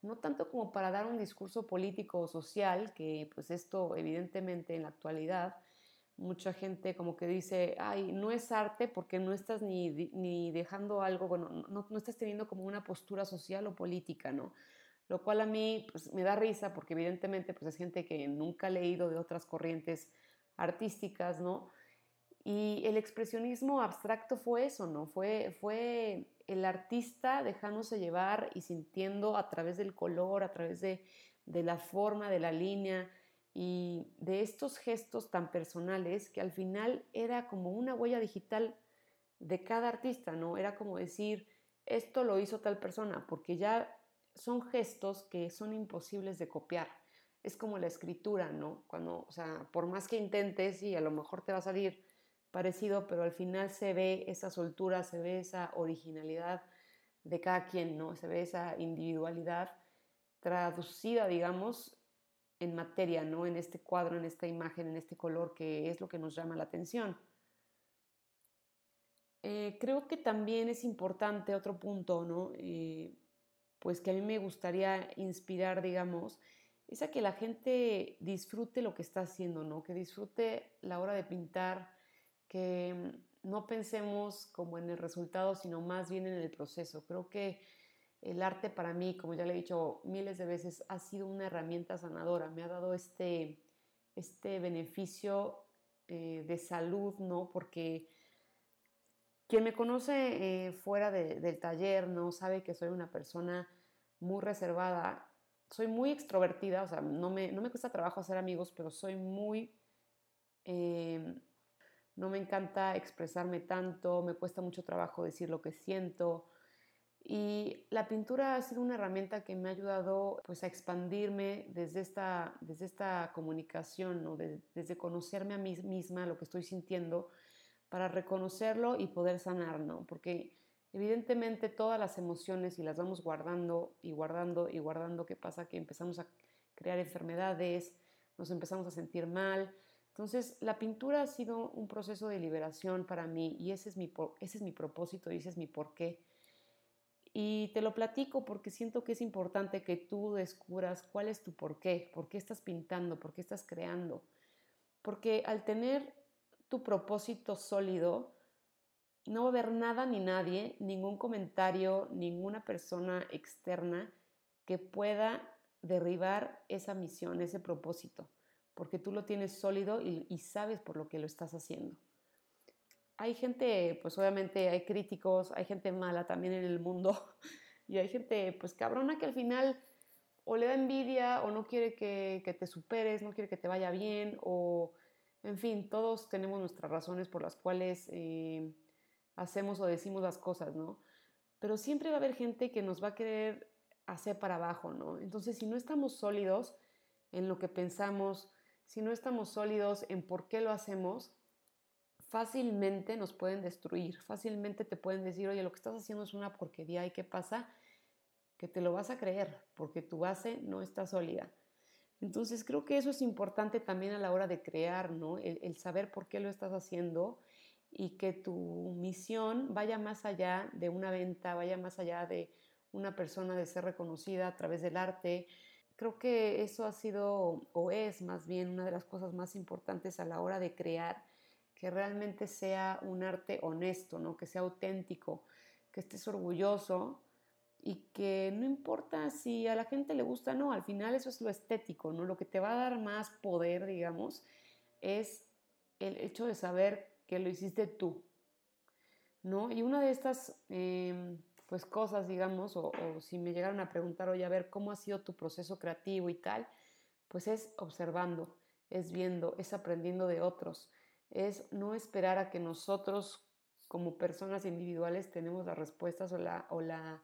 no 0.02 0.16
tanto 0.16 0.48
como 0.50 0.72
para 0.72 0.90
dar 0.90 1.06
un 1.06 1.18
discurso 1.18 1.66
político 1.66 2.20
o 2.20 2.26
social, 2.26 2.92
que 2.94 3.30
pues 3.34 3.50
esto 3.50 3.96
evidentemente 3.96 4.74
en 4.74 4.82
la 4.82 4.88
actualidad 4.88 5.56
mucha 6.20 6.52
gente 6.52 6.94
como 6.94 7.16
que 7.16 7.26
dice, 7.26 7.76
ay, 7.78 8.12
no 8.12 8.30
es 8.30 8.52
arte 8.52 8.88
porque 8.88 9.18
no 9.18 9.32
estás 9.32 9.62
ni, 9.62 10.50
dejando 10.52 11.02
algo, 11.02 11.26
bueno, 11.28 11.48
no, 11.48 11.86
no, 11.88 11.98
estás 11.98 12.16
teniendo 12.16 12.46
como 12.46 12.64
una 12.64 12.84
postura 12.84 13.24
social 13.24 13.66
o 13.66 13.74
política, 13.74 14.30
¿no? 14.30 14.52
Lo 15.08 15.22
cual 15.22 15.40
a 15.40 15.46
mí 15.46 15.86
pues, 15.90 16.12
me 16.12 16.22
da 16.22 16.36
risa 16.36 16.72
porque 16.74 16.92
evidentemente 16.92 17.54
pues 17.54 17.74
es 17.74 17.76
gente 17.76 18.04
que 18.04 18.28
nunca 18.28 18.68
ha 18.68 18.70
leído 18.70 19.08
de 19.08 19.16
otras 19.16 19.46
corrientes 19.46 20.08
artísticas, 20.56 21.40
¿no? 21.40 21.70
Y 22.44 22.82
el 22.84 22.96
expresionismo 22.96 23.80
abstracto 23.80 24.36
fue 24.36 24.66
eso, 24.66 24.86
¿no? 24.86 25.06
Fue, 25.06 25.56
fue 25.60 26.26
el 26.50 26.64
artista 26.64 27.44
dejándose 27.44 28.00
llevar 28.00 28.50
y 28.54 28.62
sintiendo 28.62 29.36
a 29.36 29.48
través 29.48 29.76
del 29.76 29.94
color, 29.94 30.42
a 30.42 30.52
través 30.52 30.80
de, 30.80 31.00
la 31.46 31.78
forma, 31.78 32.28
de 32.28 32.40
la 32.40 32.50
línea 32.50 33.08
y 33.54 34.12
de 34.18 34.42
estos 34.42 34.78
gestos 34.78 35.30
tan 35.30 35.52
personales 35.52 36.28
que 36.28 36.40
al 36.40 36.50
final 36.50 37.04
era 37.12 37.46
como 37.46 37.70
una 37.70 37.94
huella 37.94 38.18
digital 38.18 38.76
de 39.38 39.62
cada 39.62 39.88
artista, 39.88 40.32
¿no? 40.32 40.56
Era 40.56 40.74
como 40.74 40.98
decir, 40.98 41.46
esto 41.86 42.24
lo 42.24 42.38
hizo 42.40 42.60
tal 42.60 42.78
persona, 42.78 43.26
porque 43.28 43.56
ya 43.56 43.96
son 44.34 44.62
gestos 44.62 45.22
que 45.24 45.50
son 45.50 45.72
imposibles 45.72 46.38
de 46.38 46.48
copiar. 46.48 46.88
Es 47.44 47.56
como 47.56 47.78
la 47.78 47.86
escritura, 47.86 48.50
¿no? 48.50 48.82
Cuando, 48.88 49.24
o 49.26 49.32
sea, 49.32 49.68
por 49.72 49.86
más 49.86 50.08
que 50.08 50.16
intentes 50.16 50.82
y 50.82 50.96
a 50.96 51.00
lo 51.00 51.12
mejor 51.12 51.42
te 51.42 51.52
va 51.52 51.58
a 51.58 51.62
salir 51.62 52.04
parecido, 52.50 53.06
pero 53.06 53.22
al 53.22 53.32
final 53.32 53.70
se 53.70 53.94
ve 53.94 54.24
esa 54.28 54.50
soltura, 54.50 55.02
se 55.02 55.18
ve 55.20 55.40
esa 55.40 55.70
originalidad 55.74 56.62
de 57.24 57.40
cada 57.40 57.66
quien, 57.66 57.96
¿no? 57.98 58.14
Se 58.16 58.26
ve 58.26 58.42
esa 58.42 58.76
individualidad 58.78 59.76
traducida, 60.40 61.28
digamos, 61.28 61.96
en 62.58 62.74
materia, 62.74 63.24
¿no? 63.24 63.46
En 63.46 63.56
este 63.56 63.80
cuadro, 63.80 64.16
en 64.16 64.24
esta 64.24 64.46
imagen, 64.46 64.86
en 64.88 64.96
este 64.96 65.16
color, 65.16 65.54
que 65.54 65.90
es 65.90 66.00
lo 66.00 66.08
que 66.08 66.18
nos 66.18 66.34
llama 66.34 66.56
la 66.56 66.64
atención. 66.64 67.16
Eh, 69.42 69.78
creo 69.80 70.06
que 70.06 70.18
también 70.18 70.68
es 70.68 70.84
importante 70.84 71.54
otro 71.54 71.78
punto, 71.78 72.24
¿no? 72.24 72.52
Eh, 72.54 73.14
pues 73.78 74.00
que 74.00 74.10
a 74.10 74.14
mí 74.14 74.20
me 74.20 74.38
gustaría 74.38 75.10
inspirar, 75.16 75.80
digamos, 75.80 76.38
es 76.86 77.02
a 77.02 77.10
que 77.10 77.22
la 77.22 77.32
gente 77.32 78.16
disfrute 78.20 78.82
lo 78.82 78.94
que 78.94 79.02
está 79.02 79.22
haciendo, 79.22 79.64
¿no? 79.64 79.82
Que 79.82 79.94
disfrute 79.94 80.76
la 80.82 80.98
hora 81.00 81.14
de 81.14 81.24
pintar, 81.24 81.99
que 82.50 82.92
mm, 82.94 83.48
no 83.50 83.66
pensemos 83.66 84.48
como 84.52 84.76
en 84.76 84.90
el 84.90 84.98
resultado, 84.98 85.54
sino 85.54 85.80
más 85.80 86.10
bien 86.10 86.26
en 86.26 86.34
el 86.34 86.50
proceso. 86.50 87.06
Creo 87.06 87.30
que 87.30 87.62
el 88.20 88.42
arte 88.42 88.68
para 88.68 88.92
mí, 88.92 89.16
como 89.16 89.32
ya 89.32 89.46
le 89.46 89.54
he 89.54 89.56
dicho 89.56 90.02
miles 90.04 90.36
de 90.36 90.44
veces, 90.44 90.84
ha 90.88 90.98
sido 90.98 91.26
una 91.26 91.46
herramienta 91.46 91.96
sanadora. 91.96 92.50
Me 92.50 92.62
ha 92.62 92.68
dado 92.68 92.92
este, 92.92 93.62
este 94.14 94.58
beneficio 94.58 95.64
eh, 96.08 96.44
de 96.46 96.58
salud, 96.58 97.14
¿no? 97.18 97.50
Porque 97.50 98.10
quien 99.46 99.64
me 99.64 99.72
conoce 99.72 100.66
eh, 100.66 100.72
fuera 100.72 101.10
del 101.10 101.58
taller, 101.60 102.08
¿no? 102.08 102.30
Sabe 102.32 102.62
que 102.62 102.74
soy 102.74 102.88
una 102.88 103.10
persona 103.10 103.68
muy 104.18 104.42
reservada. 104.42 105.26
Soy 105.70 105.86
muy 105.86 106.10
extrovertida, 106.10 106.82
o 106.82 106.88
sea, 106.88 107.00
no 107.00 107.30
me, 107.30 107.52
no 107.52 107.62
me 107.62 107.70
cuesta 107.70 107.90
trabajo 107.90 108.20
hacer 108.20 108.36
amigos, 108.36 108.72
pero 108.76 108.90
soy 108.90 109.14
muy... 109.14 109.72
Em, 110.64 111.40
no 112.20 112.28
me 112.28 112.36
encanta 112.36 112.94
expresarme 112.96 113.60
tanto, 113.60 114.22
me 114.22 114.34
cuesta 114.34 114.60
mucho 114.60 114.84
trabajo 114.84 115.24
decir 115.24 115.48
lo 115.48 115.62
que 115.62 115.72
siento. 115.72 116.44
Y 117.24 117.86
la 117.88 118.08
pintura 118.08 118.56
ha 118.56 118.62
sido 118.62 118.82
una 118.82 118.96
herramienta 118.96 119.42
que 119.42 119.56
me 119.56 119.70
ha 119.70 119.72
ayudado 119.72 120.42
pues, 120.44 120.62
a 120.62 120.66
expandirme 120.66 121.66
desde 121.70 122.00
esta, 122.00 122.52
desde 122.60 122.84
esta 122.84 123.30
comunicación, 123.34 124.22
¿no? 124.22 124.36
desde 124.36 124.98
conocerme 124.98 125.54
a 125.54 125.58
mí 125.58 125.76
misma, 125.82 126.26
lo 126.26 126.36
que 126.36 126.44
estoy 126.44 126.62
sintiendo, 126.62 127.30
para 127.88 128.06
reconocerlo 128.06 129.00
y 129.00 129.06
poder 129.06 129.38
sanar, 129.38 129.80
¿no? 129.80 130.04
Porque 130.06 130.54
evidentemente 130.92 131.70
todas 131.70 131.98
las 131.98 132.18
emociones, 132.18 132.78
y 132.78 132.82
las 132.82 132.98
vamos 132.98 133.22
guardando 133.22 133.94
y 134.02 134.12
guardando 134.12 134.68
y 134.68 134.78
guardando, 134.78 135.24
¿qué 135.24 135.36
pasa? 135.36 135.66
Que 135.66 135.78
empezamos 135.78 136.18
a 136.18 136.26
crear 136.74 136.98
enfermedades, 136.98 137.94
nos 138.36 138.50
empezamos 138.50 138.86
a 138.86 138.90
sentir 138.90 139.26
mal. 139.26 139.74
Entonces, 140.20 140.58
la 140.60 140.78
pintura 140.78 141.22
ha 141.22 141.26
sido 141.26 141.70
un 141.70 141.88
proceso 141.88 142.28
de 142.28 142.38
liberación 142.38 143.06
para 143.06 143.26
mí 143.26 143.56
y 143.58 143.70
ese 143.70 143.88
es 143.88 143.96
mi, 143.96 144.12
ese 144.40 144.58
es 144.58 144.62
mi 144.62 144.70
propósito 144.70 145.32
y 145.32 145.38
ese 145.38 145.48
es 145.48 145.56
mi 145.56 145.66
porqué 145.66 146.22
y 147.32 147.70
te 147.72 147.80
lo 147.80 147.94
platico 147.94 148.44
porque 148.44 148.70
siento 148.70 149.02
que 149.02 149.12
es 149.12 149.22
importante 149.22 149.82
que 149.82 149.96
tú 149.96 150.34
descubras 150.34 151.02
cuál 151.02 151.28
es 151.28 151.42
tu 151.42 151.54
porqué, 151.54 152.10
por 152.12 152.28
qué 152.28 152.36
estás 152.36 152.60
pintando, 152.60 153.18
por 153.18 153.32
qué 153.32 153.40
estás 153.40 153.64
creando. 153.66 154.22
Porque 155.00 155.42
al 155.46 155.64
tener 155.64 156.12
tu 156.68 156.82
propósito 156.82 157.56
sólido, 157.56 158.34
no 159.24 159.44
va 159.44 159.48
a 159.48 159.52
haber 159.52 159.72
nada 159.72 160.04
ni 160.04 160.20
nadie, 160.20 160.76
ningún 160.80 161.16
comentario, 161.16 162.08
ninguna 162.12 162.62
persona 162.66 163.26
externa 163.30 164.12
que 164.66 164.76
pueda 164.76 165.56
derribar 165.80 166.62
esa 166.68 166.92
misión, 166.92 167.40
ese 167.40 167.58
propósito, 167.58 168.28
porque 168.80 168.98
tú 168.98 169.12
lo 169.12 169.26
tienes 169.26 169.52
sólido 169.52 170.00
y, 170.00 170.38
sabes 170.38 170.80
por 170.80 170.96
lo 170.96 171.06
que 171.06 171.18
lo 171.18 171.26
estás 171.26 171.52
haciendo 171.52 171.98
hay 173.18 173.34
gente, 173.34 173.98
pues 174.00 174.16
obviamente 174.16 174.70
hay 174.70 174.86
críticos, 174.86 175.52
hay 175.54 175.66
gente 175.66 175.92
mala 175.92 176.26
también 176.26 176.54
en 176.54 176.64
el 176.64 176.80
mundo 176.80 177.36
y 177.86 177.98
hay 177.98 178.08
gente 178.08 178.56
pues 178.58 178.72
cabrona 178.72 179.18
que 179.18 179.26
al 179.26 179.34
final 179.34 179.78
o 180.44 180.56
le 180.56 180.64
da 180.64 180.72
envidia 180.72 181.42
o 181.42 181.50
no 181.50 181.66
quiere 181.66 181.94
que, 181.94 182.56
te 182.58 182.66
superes, 182.66 183.20
no 183.20 183.34
quiere 183.34 183.50
que 183.50 183.58
te 183.58 183.68
vaya 183.68 183.90
bien 183.90 184.38
o 184.40 184.94
en 185.42 185.58
fin, 185.58 185.90
todos 185.90 186.30
tenemos 186.30 186.58
nuestras 186.58 186.90
razones 186.90 187.28
por 187.28 187.42
las 187.42 187.56
cuales 187.56 188.08
eh, 188.10 188.74
hacemos 189.36 189.78
o 189.80 189.84
decimos 189.84 190.22
las 190.22 190.38
cosas, 190.38 190.74
¿no? 190.74 191.02
Pero 191.58 191.76
siempre 191.76 192.08
va 192.08 192.16
a 192.16 192.18
haber 192.20 192.34
gente 192.34 192.70
que 192.70 192.80
nos 192.80 193.04
va 193.04 193.08
a 193.08 193.14
querer 193.14 193.70
hacer 194.06 194.38
para 194.38 194.54
abajo, 194.54 194.94
¿no? 194.94 195.18
Entonces, 195.18 195.58
si 195.58 195.66
no 195.66 195.76
estamos 195.76 196.16
sólidos 196.16 196.74
en 197.32 197.48
lo 197.48 197.58
que 197.58 197.68
pensamos, 197.68 198.48
si 198.90 199.02
no 199.02 199.12
estamos 199.12 199.50
sólidos 199.50 200.04
en 200.08 200.20
por 200.20 200.48
qué 200.48 200.60
lo 200.60 200.72
hacemos, 200.72 201.30
fácilmente 202.18 203.16
nos 203.16 203.32
pueden 203.32 203.62
destruir, 203.62 204.20
fácilmente 204.22 204.84
te 204.84 204.96
pueden 204.96 205.22
decir, 205.22 205.46
oye, 205.46 205.62
lo 205.62 205.70
que 205.70 205.76
estás 205.76 205.94
haciendo 205.94 206.24
es 206.24 206.34
una 206.34 206.56
porquería 206.56 207.06
y 207.06 207.12
qué 207.12 207.22
pasa, 207.22 207.68
que 208.56 208.66
te 208.66 208.80
lo 208.80 208.92
vas 208.92 209.08
a 209.10 209.16
creer 209.16 209.56
porque 209.76 210.02
tu 210.02 210.18
base 210.18 210.58
no 210.62 210.82
está 210.82 211.06
sólida. 211.06 211.48
Entonces 212.20 212.64
creo 212.64 212.84
que 212.84 212.98
eso 212.98 213.10
es 213.10 213.22
importante 213.22 213.78
también 213.78 214.12
a 214.12 214.18
la 214.18 214.32
hora 214.32 214.48
de 214.48 214.60
crear, 214.60 215.12
¿no? 215.12 215.38
El, 215.38 215.76
saber 215.76 216.10
por 216.10 216.26
qué 216.26 216.40
lo 216.40 216.48
estás 216.48 216.72
haciendo 216.72 217.38
y 217.92 218.16
que 218.16 218.32
tu 218.32 218.96
misión 218.98 219.72
vaya 219.72 219.98
más 219.98 220.24
allá 220.24 220.68
de 220.72 220.88
una 220.88 221.12
venta, 221.12 221.54
vaya 221.54 221.76
más 221.76 222.00
allá 222.00 222.26
de 222.26 222.52
una 222.90 223.14
persona 223.14 223.54
de 223.54 223.66
ser 223.66 223.84
reconocida 223.84 224.48
a 224.48 224.56
través 224.56 224.82
del 224.82 224.96
arte. 224.96 225.46
Creo 226.00 226.18
que 226.18 226.62
eso 226.62 226.86
ha 226.86 226.92
sido 226.92 227.68
o 227.74 227.90
es 227.90 228.22
más 228.22 228.46
bien 228.46 228.70
una 228.70 228.86
de 228.86 228.90
las 228.90 229.04
cosas 229.04 229.34
más 229.34 229.54
importantes 229.54 230.18
a 230.18 230.24
la 230.24 230.40
hora 230.40 230.58
de 230.58 230.74
crear 230.74 231.26
que 231.74 231.90
realmente 231.90 232.46
sea 232.46 232.98
un 233.02 233.22
arte 233.22 233.58
honesto, 233.60 234.18
¿no? 234.18 234.34
que 234.34 234.46
sea 234.46 234.62
auténtico, 234.62 235.44
que 235.92 236.00
estés 236.00 236.26
orgulloso 236.26 237.20
y 237.82 237.96
que 238.14 238.50
no 238.50 238.64
importa 238.64 239.28
si 239.28 239.66
a 239.66 239.74
la 239.74 239.84
gente 239.84 240.14
le 240.14 240.22
gusta 240.22 240.52
o 240.52 240.54
no, 240.54 240.72
al 240.72 240.84
final 240.84 241.14
eso 241.14 241.28
es 241.28 241.42
lo 241.42 241.50
estético, 241.50 242.14
¿no? 242.14 242.24
Lo 242.24 242.38
que 242.38 242.46
te 242.46 242.60
va 242.60 242.72
a 242.72 242.76
dar 242.76 242.98
más 242.98 243.28
poder, 243.42 243.84
digamos, 243.84 244.42
es 245.02 245.44
el 245.98 246.16
hecho 246.16 246.46
de 246.46 246.54
saber 246.54 247.12
que 247.26 247.38
lo 247.38 247.50
hiciste 247.50 247.86
tú, 247.86 248.24
¿no? 249.42 249.70
Y 249.70 249.82
una 249.82 250.00
de 250.00 250.12
estas, 250.12 250.56
em, 250.70 251.42
pues, 251.70 251.86
cosas, 251.86 252.28
digamos, 252.28 252.76
o, 252.76 252.92
si 253.20 253.38
me 253.38 253.54
llegaron 253.54 253.80
a 253.80 253.88
preguntar, 253.88 254.28
oye, 254.28 254.44
a 254.44 254.50
ver, 254.50 254.68
¿cómo 254.68 254.92
ha 254.92 254.96
sido 254.96 255.22
tu 255.22 255.34
proceso 255.34 255.78
creativo 255.78 256.28
y 256.28 256.34
tal? 256.34 256.68
Pues 257.28 257.48
es 257.48 257.72
observando, 257.78 258.58
es 258.90 259.10
viendo, 259.10 259.54
es 259.56 259.72
aprendiendo 259.72 260.26
de 260.26 260.42
otros 260.42 260.90
es 261.30 261.64
no 261.72 261.94
esperar 261.94 262.38
a 262.38 262.50
que 262.50 262.60
nosotros 262.60 263.46
como 263.88 264.18
personas 264.18 264.64
individuales 264.66 265.30
tenemos 265.30 265.66
las 265.66 265.78
respuestas 265.78 266.32
o 266.32 266.38
la, 266.38 266.66
o 266.70 266.80
la, 266.80 267.22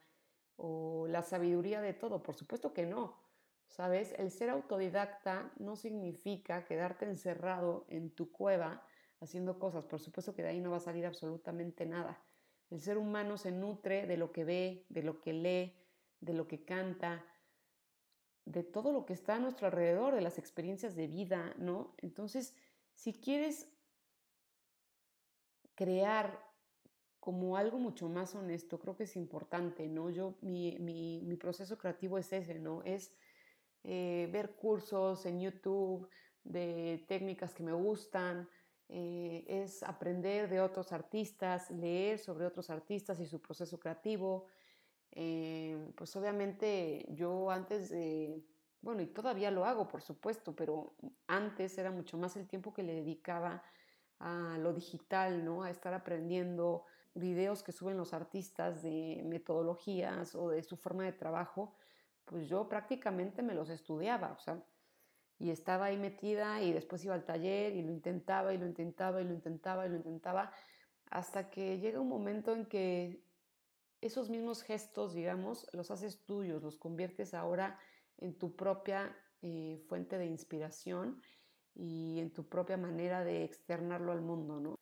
o 0.56 1.06
la 1.08 1.22
sabiduría 1.22 1.80
de 1.80 1.92
todo. 1.92 2.22
Por 2.22 2.34
supuesto 2.34 2.72
que 2.72 2.86
no. 2.86 3.24
¿Sabes? 3.68 4.14
El 4.16 4.30
ser 4.30 4.50
autodidacta 4.50 5.52
no 5.58 5.76
significa 5.76 6.64
quedarte 6.64 7.04
encerrado 7.04 7.84
en 7.88 8.10
tu 8.10 8.30
cueva 8.30 8.86
haciendo 9.20 9.58
cosas. 9.58 9.84
Por 9.84 10.00
supuesto 10.00 10.34
que 10.34 10.42
de 10.42 10.50
ahí 10.50 10.60
no 10.60 10.70
va 10.70 10.76
a 10.76 10.80
salir 10.80 11.04
absolutamente 11.04 11.84
nada. 11.84 12.18
El 12.70 12.80
ser 12.80 12.98
humano 12.98 13.38
se 13.38 13.52
nutre 13.52 14.06
de 14.06 14.16
lo 14.16 14.32
que 14.32 14.44
ve, 14.44 14.86
de 14.88 15.02
lo 15.02 15.20
que 15.20 15.32
lee, 15.32 15.74
de 16.20 16.34
lo 16.34 16.48
que 16.48 16.64
canta, 16.64 17.24
de 18.44 18.62
todo 18.62 18.92
lo 18.92 19.06
que 19.06 19.12
está 19.12 19.36
a 19.36 19.38
nuestro 19.38 19.66
alrededor, 19.66 20.14
de 20.14 20.20
las 20.20 20.38
experiencias 20.38 20.94
de 20.94 21.06
vida, 21.06 21.54
¿no? 21.58 21.94
Entonces, 21.98 22.54
si 22.94 23.12
quieres 23.12 23.68
crear 25.74 26.44
como 27.20 27.56
algo 27.56 27.78
mucho 27.78 28.08
más 28.08 28.34
honesto, 28.36 28.78
creo 28.78 28.96
que 28.96 29.04
es 29.04 29.16
importante, 29.16 29.88
¿no? 29.88 30.10
Yo, 30.10 30.36
mi, 30.40 30.78
mi, 30.78 31.36
proceso 31.36 31.76
creativo 31.76 32.18
es 32.18 32.32
ese, 32.32 32.58
¿no? 32.60 32.82
Es 32.84 33.12
eh, 33.82 34.28
ver 34.32 34.54
cursos 34.54 35.26
en 35.26 35.40
YouTube 35.40 36.08
de 36.44 37.04
técnicas 37.08 37.52
que 37.52 37.64
me 37.64 37.72
gustan, 37.72 38.48
eh, 38.88 39.44
es 39.48 39.82
aprender 39.82 40.48
de 40.48 40.60
otros 40.60 40.92
artistas, 40.92 41.70
leer 41.70 42.18
sobre 42.18 42.46
otros 42.46 42.70
artistas 42.70 43.18
y 43.20 43.26
su 43.26 43.40
proceso 43.40 43.78
creativo. 43.78 44.46
Eh, 45.12 45.92
pues 45.96 46.14
obviamente 46.16 47.06
yo 47.10 47.50
antes 47.50 47.90
de, 47.90 48.44
bueno, 48.80 49.02
y 49.02 49.06
todavía 49.06 49.50
lo 49.50 49.64
hago, 49.64 49.88
por 49.88 50.02
supuesto, 50.02 50.54
pero 50.54 50.94
antes 51.26 51.78
era 51.78 51.90
mucho 51.90 52.16
más 52.18 52.36
el 52.36 52.46
tiempo 52.46 52.72
que 52.72 52.82
le 52.82 52.94
dedicaba 52.94 53.62
a 54.18 54.56
lo 54.58 54.72
digital, 54.72 55.44
¿no? 55.44 55.62
A 55.62 55.70
estar 55.70 55.92
aprendiendo 55.94 56.84
videos 57.14 57.62
que 57.62 57.72
suben 57.72 57.96
los 57.96 58.12
artistas 58.12 58.82
de 58.82 59.22
metodologías 59.24 60.34
o 60.34 60.50
de 60.50 60.62
su 60.62 60.76
forma 60.76 61.04
de 61.04 61.12
trabajo, 61.12 61.74
pues 62.24 62.48
yo 62.48 62.68
prácticamente 62.68 63.42
me 63.42 63.54
los 63.54 63.70
estudiaba, 63.70 64.32
o 64.32 64.38
sea, 64.38 64.62
y 65.38 65.50
estaba 65.50 65.86
ahí 65.86 65.96
metida 65.96 66.62
y 66.62 66.72
después 66.72 67.04
iba 67.04 67.14
al 67.14 67.24
taller 67.24 67.74
y 67.74 67.82
lo 67.82 67.92
intentaba 67.92 68.54
y 68.54 68.58
lo 68.58 68.66
intentaba 68.66 69.20
y 69.20 69.24
lo 69.24 69.34
intentaba 69.34 69.86
y 69.86 69.90
lo 69.90 69.96
intentaba, 69.96 70.52
hasta 71.10 71.50
que 71.50 71.78
llega 71.78 72.00
un 72.00 72.08
momento 72.08 72.52
en 72.54 72.66
que 72.66 73.22
esos 74.00 74.30
mismos 74.30 74.62
gestos, 74.62 75.14
digamos, 75.14 75.66
los 75.72 75.90
haces 75.90 76.24
tuyos, 76.24 76.62
los 76.62 76.78
conviertes 76.78 77.34
ahora 77.34 77.78
en 78.18 78.38
tu 78.38 78.56
propia 78.56 79.16
eh, 79.42 79.82
fuente 79.88 80.18
de 80.18 80.26
inspiración 80.26 81.20
y 81.74 82.20
en 82.20 82.32
tu 82.32 82.48
propia 82.48 82.76
manera 82.76 83.24
de 83.24 83.44
externarlo 83.44 84.12
al 84.12 84.22
mundo, 84.22 84.60
¿no? 84.60 84.76